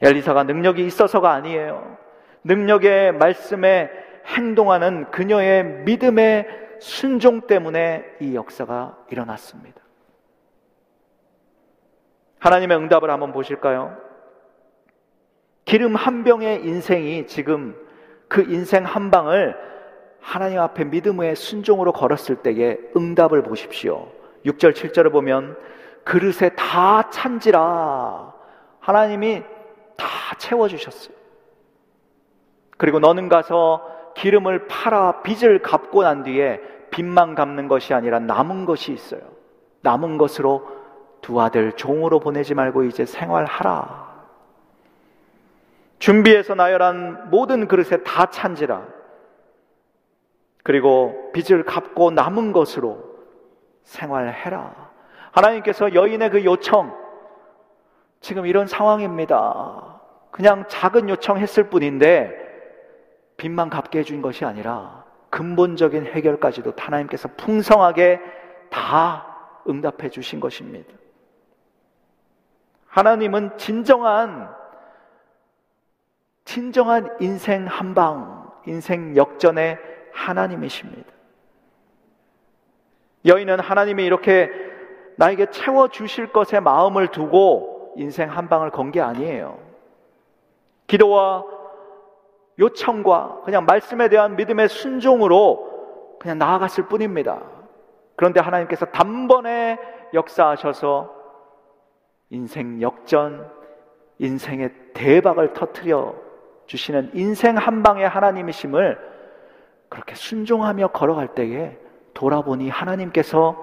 [0.00, 1.98] 엘리사가 능력이 있어서가 아니에요.
[2.44, 3.90] 능력의 말씀에
[4.26, 9.80] 행동하는 그녀의 믿음의 순종 때문에 이 역사가 일어났습니다.
[12.40, 13.96] 하나님의 응답을 한번 보실까요?
[15.64, 17.76] 기름 한 병의 인생이 지금
[18.26, 19.56] 그 인생 한 방을
[20.20, 24.08] 하나님 앞에 믿음의 순종으로 걸었을 때의 응답을 보십시오.
[24.44, 25.56] 6절, 7절을 보면
[26.04, 28.34] 그릇에 다 찬지라
[28.80, 29.44] 하나님이
[29.96, 30.06] 다
[30.38, 31.14] 채워주셨어요.
[32.76, 36.60] 그리고 너는 가서 기름을 팔아 빚을 갚고 난 뒤에
[36.92, 39.20] 빚만 갚는 것이 아니라 남은 것이 있어요.
[39.80, 40.68] 남은 것으로
[41.22, 44.12] 두 아들 종으로 보내지 말고 이제 생활하라.
[45.98, 48.86] 준비해서 나열한 모든 그릇에 다 찬지라.
[50.62, 53.02] 그리고 빚을 갚고 남은 것으로
[53.84, 54.90] 생활해라.
[55.32, 56.94] 하나님께서 여인의 그 요청,
[58.20, 60.00] 지금 이런 상황입니다.
[60.30, 62.36] 그냥 작은 요청했을 뿐인데
[63.36, 65.01] 빚만 갚게 해준 것이 아니라
[65.32, 68.20] 근본적인 해결까지도 하나님께서 풍성하게
[68.68, 69.26] 다
[69.66, 70.92] 응답해 주신 것입니다.
[72.86, 74.54] 하나님은 진정한
[76.44, 79.78] 진정한 인생 한방, 인생 역전의
[80.12, 81.10] 하나님이십니다.
[83.24, 84.50] 여인은 하나님이 이렇게
[85.16, 89.58] 나에게 채워 주실 것에 마음을 두고 인생 한 방을 건 게 아니에요.
[90.88, 91.44] 기도와
[92.62, 97.42] 요청과 그냥 말씀에 대한 믿음의 순종으로 그냥 나아갔을 뿐입니다.
[98.16, 99.78] 그런데 하나님께서 단번에
[100.14, 101.10] 역사하셔서
[102.30, 103.50] 인생 역전,
[104.18, 106.14] 인생의 대박을 터트려
[106.66, 108.98] 주시는 인생 한 방의 하나님이심을
[109.88, 111.76] 그렇게 순종하며 걸어갈 때에
[112.14, 113.56] 돌아보니 하나님께서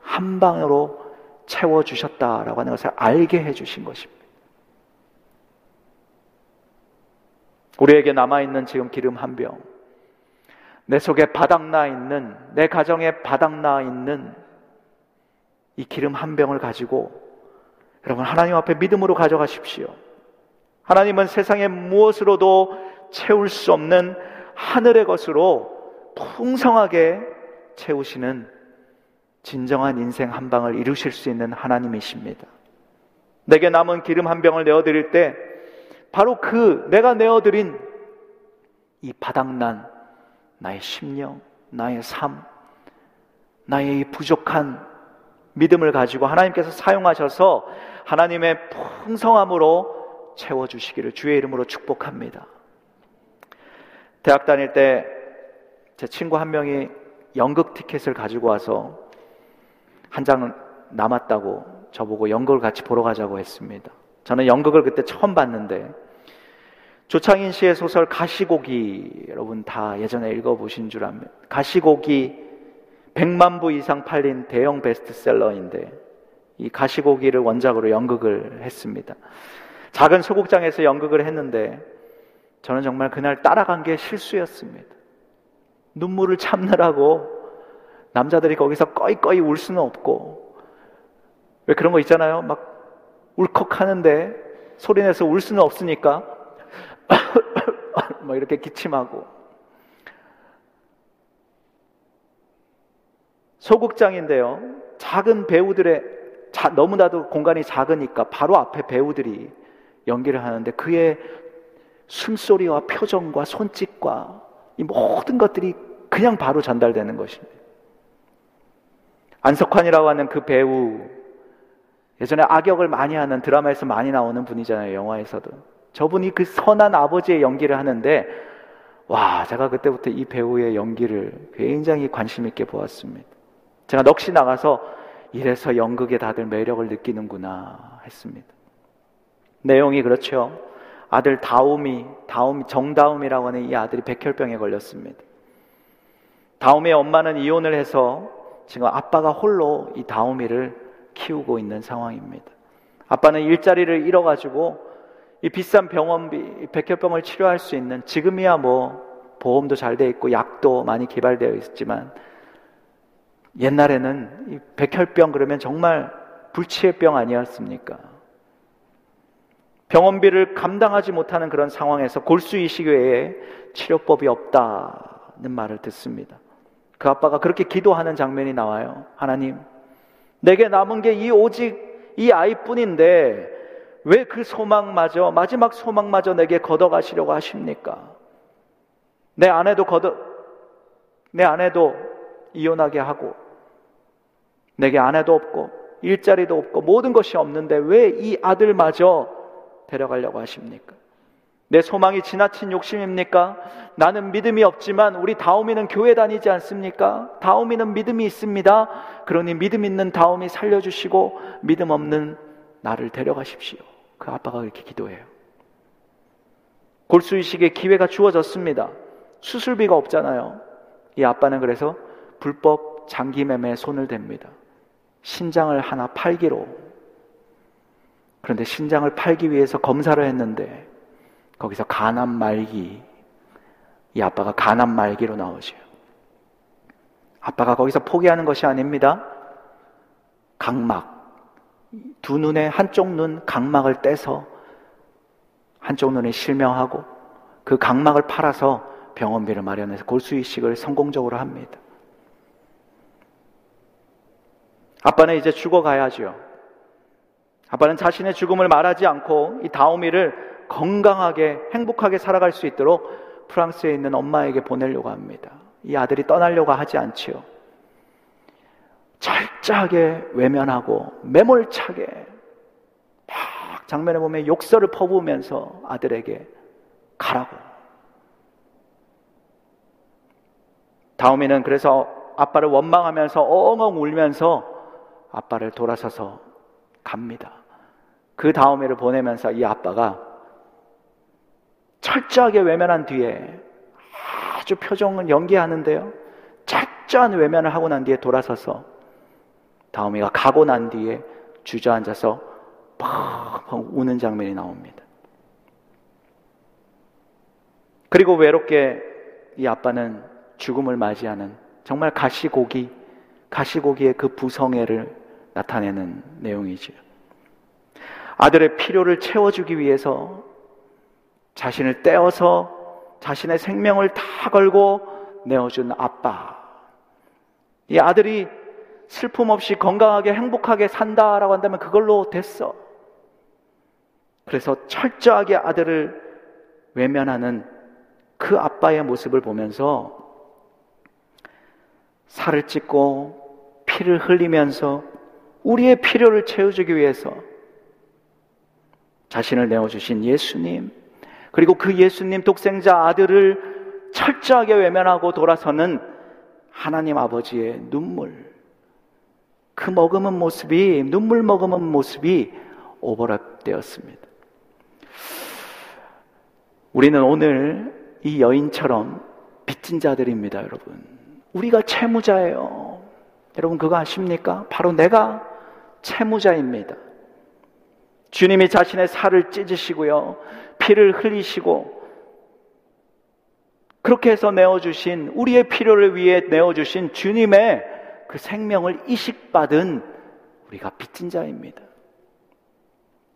[0.00, 0.98] 한 방으로
[1.46, 4.19] 채워주셨다라고 하는 것을 알게 해주신 것입니다.
[7.80, 9.58] 우리에게 남아있는 지금 기름 한 병,
[10.86, 14.34] 내 속에 바닥나 있는, 내 가정에 바닥나 있는
[15.76, 17.10] 이 기름 한 병을 가지고
[18.06, 19.94] 여러분 하나님 앞에 믿음으로 가져가십시오.
[20.82, 22.76] 하나님은 세상의 무엇으로도
[23.10, 24.16] 채울 수 없는
[24.54, 27.20] 하늘의 것으로 풍성하게
[27.76, 28.48] 채우시는
[29.42, 32.46] 진정한 인생 한 방을 이루실 수 있는 하나님이십니다.
[33.44, 35.49] 내게 남은 기름 한 병을 내어드릴 때
[36.12, 37.78] 바로 그 내가 내어드린
[39.02, 39.88] 이 바닥난
[40.58, 41.40] 나의 심령,
[41.70, 42.42] 나의 삶,
[43.64, 44.86] 나의 이 부족한
[45.54, 47.66] 믿음을 가지고 하나님께서 사용하셔서
[48.04, 48.70] 하나님의
[49.04, 52.46] 풍성함으로 채워주시기를 주의 이름으로 축복합니다.
[54.22, 55.20] 대학 다닐 때
[56.00, 56.88] 제 친구 한 명이
[57.36, 58.98] 연극 티켓을 가지고 와서
[60.08, 60.54] 한 장
[60.88, 63.92] 남았다고 저보고 연극을 같이 보러 가자고 했습니다.
[64.24, 65.92] 저는 연극을 그때 처음 봤는데
[67.08, 71.30] 조창인 씨의 소설 가시고기 여러분 다 예전에 읽어보신 줄 압니다.
[71.48, 72.38] 가시고기
[73.14, 75.92] 100만 부 이상 팔린 대형 베스트셀러인데
[76.58, 79.14] 이 가시고기를 원작으로 연극을 했습니다.
[79.92, 81.80] 작은 소극장에서 연극을 했는데
[82.62, 84.94] 저는 정말 그날 따라간 게 실수였습니다.
[85.94, 87.26] 눈물을 참느라고
[88.12, 90.58] 남자들이 거기서 꺼이꺼이 울 수는 없고
[91.66, 92.42] 왜 그런 거 있잖아요.
[92.42, 92.79] 막
[93.40, 96.24] 울컥하는데 소리내서 울 수는 없으니까
[98.22, 99.26] 뭐 이렇게 기침하고
[103.58, 104.60] 소극장인데요.
[104.98, 106.02] 작은 배우들의
[106.52, 109.50] 자, 너무나도 공간이 작으니까 바로 앞에 배우들이
[110.06, 111.18] 연기를 하는데 그의
[112.08, 114.42] 숨소리와 표정과 손짓과
[114.78, 115.74] 이 모든 것들이
[116.08, 117.54] 그냥 바로 전달되는 것입니다.
[119.42, 121.19] 안석환이라고 하는 그 배우
[122.20, 124.94] 예전에 악역을 많이 하는 드라마에서 많이 나오는 분이잖아요.
[124.94, 125.50] 영화에서도.
[125.92, 128.26] 저분이 그 선한 아버지의 연기를 하는데
[129.08, 133.26] 와, 제가 그때부터 이 배우의 연기를 굉장히 관심 있게 보았습니다.
[133.88, 134.80] 제가 넋이 나가서
[135.32, 138.46] 이래서 연극에 다들 매력을 느끼는구나 했습니다.
[139.62, 140.60] 내용이 그렇죠.
[141.08, 145.20] 아들 다움이, 다움, 정다움이라고 하는 이 아들이 백혈병에 걸렸습니다.
[146.60, 148.30] 다움의 엄마는 이혼을 해서
[148.66, 150.89] 지금 아빠가 홀로 이 다움이를
[151.20, 152.50] 키우고 있는 상황입니다.
[153.08, 154.90] 아빠는 일자리를 잃어가지고
[155.42, 161.06] 이 비싼 병원비, 백혈병을 치료할 수 있는 지금이야 뭐 보험도 잘 돼 있고 약도 많이
[161.06, 162.12] 개발되어 있지만
[163.58, 166.12] 옛날에는 이 백혈병 그러면 정말
[166.52, 167.98] 불치의 병 아니었습니까?
[169.88, 173.34] 병원비를 감당하지 못하는 그런 상황에서 골수 이식 외에
[173.74, 176.38] 치료법이 없다는 말을 듣습니다.
[176.96, 179.06] 그 아빠가 그렇게 기도하는 장면이 나와요.
[179.16, 179.58] 하나님,
[180.40, 181.76] 내게 남은 게 이 오직
[182.16, 183.58] 이 아이뿐인데
[184.04, 188.14] 왜 그 소망마저 마지막 소망마저 내게 걷어가시려고 하십니까?
[189.34, 190.16] 내 아내도 걷어
[191.32, 191.94] 내 아내도
[192.54, 193.34] 이혼하게 하고
[194.76, 195.70] 내게 아내도 없고
[196.02, 199.28] 일자리도 없고 모든 것이 없는데 왜 이 아들마저
[199.88, 200.94] 데려가려고 하십니까?
[201.72, 203.56] 내 소망이 지나친 욕심입니까?
[203.94, 207.30] 나는 믿음이 없지만 우리 다오미는 교회 다니지 않습니까?
[207.40, 208.88] 다오미는 믿음이 있습니다.
[209.24, 212.36] 그러니 믿음 있는 다오미 살려주시고 믿음 없는
[212.80, 213.78] 나를 데려가십시오.
[214.18, 215.24] 그 아빠가 그렇게 기도해요.
[217.06, 218.90] 골수이식의 기회가 주어졌습니다.
[219.40, 220.60] 수술비가 없잖아요.
[221.14, 221.96] 이 아빠는 그래서
[222.40, 224.48] 불법 장기매매에 손을 댑니다.
[225.22, 226.66] 신장을 하나 팔기로.
[228.40, 230.89] 그런데 신장을 팔기 위해서 검사를 했는데
[231.60, 233.02] 거기서 간암 말기.
[234.14, 235.76] 이 아빠가 간암 말기로 나오죠.
[237.40, 239.24] 아빠가 거기서 포기하는 것이 아닙니다.
[240.58, 241.20] 각막.
[242.22, 244.46] 두 눈의 한쪽 눈 각막을 떼서
[245.80, 247.04] 한쪽 눈에 실명하고
[247.64, 251.78] 그 각막을 팔아서 병원비를 마련해서 골수 이식을 성공적으로 합니다.
[255.02, 256.34] 아빠는 이제 죽어가야죠.
[257.68, 264.62] 아빠는 자신의 죽음을 말하지 않고 이 다오미를 건강하게 행복하게 살아갈 수 있도록 프랑스에 있는 엄마에게
[264.62, 265.50] 보내려고 합니다.
[265.82, 267.42] 이 아들이 떠나려고 하지 않지요.
[269.18, 272.06] 철저하게 외면하고 매몰차게
[273.26, 276.46] 막 장면에 보면 욕설을 퍼부으면서 아들에게
[277.18, 277.56] 가라고.
[281.16, 284.64] 다음에는 그래서 아빠를 원망하면서 엉엉 울면서
[285.32, 286.40] 아빠를 돌아서서
[287.02, 287.52] 갑니다.
[288.36, 290.29] 그 다음에를 보내면서 이 아빠가
[292.00, 293.60] 철저하게 외면한 뒤에
[294.56, 296.12] 아주 표정을 연기하는데요.
[296.66, 298.84] 철저한 외면을 하고 난 뒤에 돌아서서
[299.90, 301.22] 다음이가 가고 난 뒤에
[301.64, 302.40] 주저앉아서
[302.98, 305.02] 펑펑 우는 장면이 나옵니다.
[308.08, 309.02] 그리고 외롭게
[309.56, 310.22] 이 아빠는
[310.58, 312.90] 죽음을 맞이하는 정말 가시고기,
[313.48, 315.16] 가시고기의 그 부성애를
[315.54, 316.96] 나타내는 내용이지요.
[318.36, 320.39] 아들의 필요를 채워주기 위해서
[321.60, 322.74] 자신을 떼어서
[323.20, 326.58] 자신의 생명을 다 걸고 내어준 아빠.
[327.88, 328.48] 이 아들이
[329.08, 332.74] 슬픔 없이 건강하게 행복하게 산다라고 한다면 그걸로 됐어.
[334.46, 336.18] 그래서 철저하게 아들을
[336.94, 337.66] 외면하는
[338.38, 340.16] 그 아빠의 모습을 보면서
[342.28, 345.04] 살을 찢고 피를 흘리면서
[345.62, 347.34] 우리의 필요를 채워주기 위해서
[349.28, 350.99] 자신을 내어주신 예수님,
[351.52, 356.00] 그리고 그 예수님 독생자 아들을 철저하게 외면하고 돌아서는
[356.70, 358.50] 하나님 아버지의 눈물,
[359.74, 362.52] 그 머금은 모습이, 눈물 머금은 모습이
[363.00, 364.18] 오버랩되었습니다.
[366.92, 369.24] 우리는 오늘 이 여인처럼
[369.66, 371.02] 빚진 자들입니다, 여러분.
[371.52, 373.02] 우리가 채무자예요.
[373.58, 374.66] 여러분, 그거 아십니까?
[374.68, 375.46] 바로 내가
[376.02, 376.96] 채무자입니다.
[378.30, 380.36] 주님이 자신의 살을 찢으시고요.
[380.80, 382.00] 피를 흘리시고
[384.02, 387.84] 그렇게 해서 내어주신 우리의 필요를 위해 내어주신 주님의
[388.28, 390.02] 그 생명을 이식받은
[390.68, 391.82] 우리가 빚진 자입니다.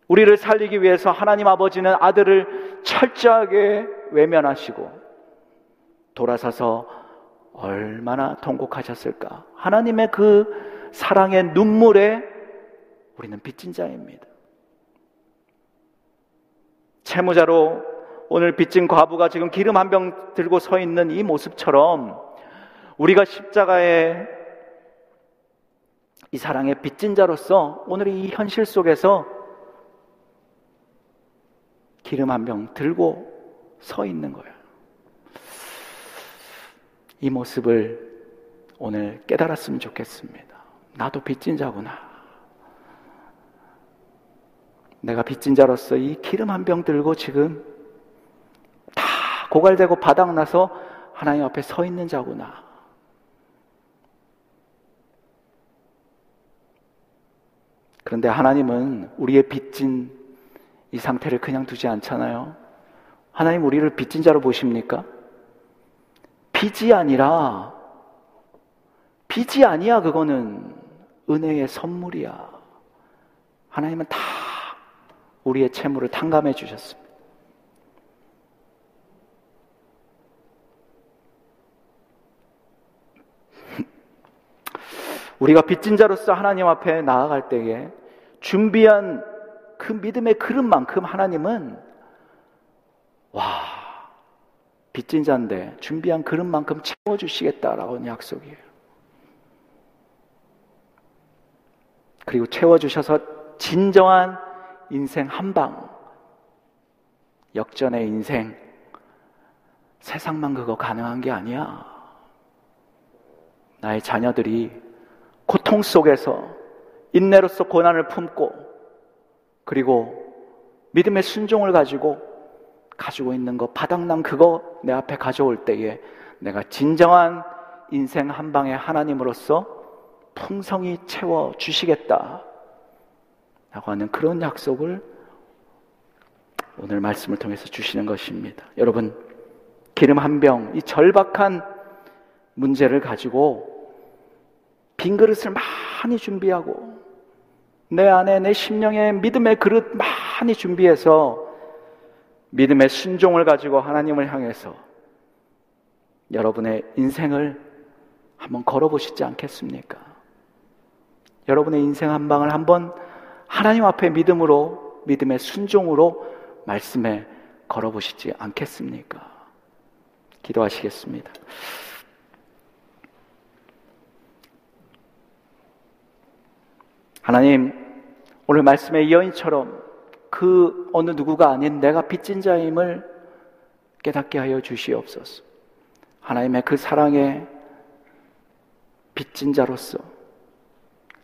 [0.07, 4.91] 우리를 살리기 위해서 하나님 아버지는 아들을 철저하게 외면하시고
[6.13, 6.87] 돌아서서
[7.53, 9.45] 얼마나 통곡하셨을까.
[9.55, 12.23] 하나님의 그 사랑의 눈물에
[13.17, 14.25] 우리는 빚진 자입니다.
[17.05, 17.81] 채무자로
[18.27, 22.19] 오늘 빚진 과부가 지금 기름 한 병 들고 서 있는 이 모습처럼
[22.97, 24.27] 우리가 십자가에
[26.31, 29.25] 이 사랑의 빚진 자로서 오늘 이 현실 속에서
[32.03, 33.31] 기름 한 병 들고
[33.79, 34.53] 서 있는 거예요.
[37.21, 38.13] 이 모습을
[38.79, 40.45] 오늘 깨달았으면 좋겠습니다.
[40.95, 42.14] 나도 빚진 자구나.
[45.05, 47.63] 내가 빚진 자로서 이 기름 한 병 들고 지금
[48.95, 49.03] 다
[49.51, 50.69] 고갈되고 바닥나서
[51.13, 52.65] 하나님 앞에 서 있는 자구나.
[58.03, 60.11] 그런데 하나님은 우리의 빚진
[60.91, 62.55] 이 상태를 그냥 두지 않잖아요.
[63.31, 65.03] 하나님 우리를 빚진 자로 보십니까?
[66.51, 67.73] 빚이 아니라
[69.27, 70.75] 빚이 아니야 그거는
[71.29, 72.49] 은혜의 선물이야.
[73.69, 74.17] 하나님은 다
[75.45, 77.09] 우리의 채무를 탕감해 주셨습니다.
[85.39, 87.89] 우리가 빚진 자로서 하나님 앞에 나아갈 때에
[88.41, 89.23] 준비한
[89.77, 91.79] 그 믿음의 그릇만큼 하나님은
[93.31, 93.43] 와
[94.93, 98.65] 빚진 자인데 준비한 그릇만큼 채워주시겠다라고 약속이에요.
[102.25, 104.44] 그리고 채워주셔서 진정한
[104.89, 105.95] 인생 한 방
[107.55, 108.55] 역전의 인생
[109.99, 111.85] 세상만 그거 가능한 게 아니야.
[113.79, 114.71] 나의 자녀들이
[115.45, 116.47] 고통 속에서
[117.13, 118.53] 인내로서 고난을 품고
[119.63, 120.33] 그리고
[120.91, 122.19] 믿음의 순종을 가지고
[122.97, 125.99] 가지고 있는 거 바닥난 그거 내 앞에 가져올 때에
[126.39, 127.43] 내가 진정한
[127.91, 129.65] 인생 한 방에 하나님으로서
[130.35, 132.43] 풍성히 채워 주시겠다.
[133.75, 135.03] 라고 하는 그런 약속을
[136.77, 138.65] 오늘 말씀을 통해서 주시는 것입니다.
[138.77, 139.13] 여러분,
[139.93, 141.61] 기름 한 병, 이 절박한
[142.53, 143.93] 문제를 가지고
[144.95, 147.01] 빈 그릇을 많이 준비하고
[147.89, 151.45] 내 안에 내 심령에 믿음의 그릇 많이 준비해서
[152.51, 154.73] 믿음의 순종을 가지고 하나님을 향해서
[156.31, 157.59] 여러분의 인생을
[158.37, 159.97] 한번 걸어보시지 않겠습니까?
[161.49, 162.93] 여러분의 인생 한 방을 한번
[163.47, 166.33] 하나님 앞에 믿음으로, 믿음의 순종으로
[166.65, 167.25] 말씀에
[167.67, 169.31] 걸어보시지 않겠습니까?
[170.43, 171.31] 기도하시겠습니다.
[177.21, 177.73] 하나님,
[178.45, 179.83] 오늘 말씀의 여인처럼
[180.29, 183.03] 그 어느 누구가 아닌 내가 빚진 자임을
[184.03, 185.43] 깨닫게 하여 주시옵소서.
[186.21, 187.47] 하나님의 그 사랑에
[189.15, 189.97] 빚진 자로서,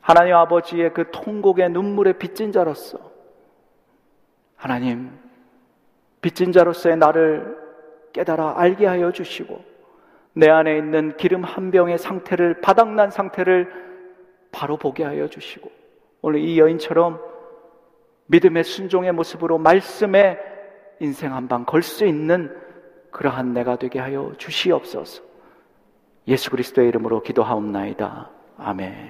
[0.02, 2.99] 하나님 아버지의 그 통곡의 눈물에 빚진 자로서,
[4.56, 5.12] 하나님,
[6.22, 7.58] 빚진 자로서의 나를
[8.14, 9.64] 깨달아 알게 하여 주시고,
[10.34, 13.72] 내 안에 있는 기름 한 병의 상태를, 바닥난 상태를
[14.52, 15.72] 바로 보게 하여 주시고,
[16.22, 17.20] 오늘 이 여인처럼
[18.28, 20.39] 믿음의 순종의 모습으로 말씀에
[20.99, 22.56] 인생 한 방 걸 수 있는
[23.12, 25.24] 그러한 내가 되게 하여 주시옵소서.
[26.28, 28.30] 예수 그리스도의 이름으로 기도하옵나이다.
[28.58, 28.95] 아멘.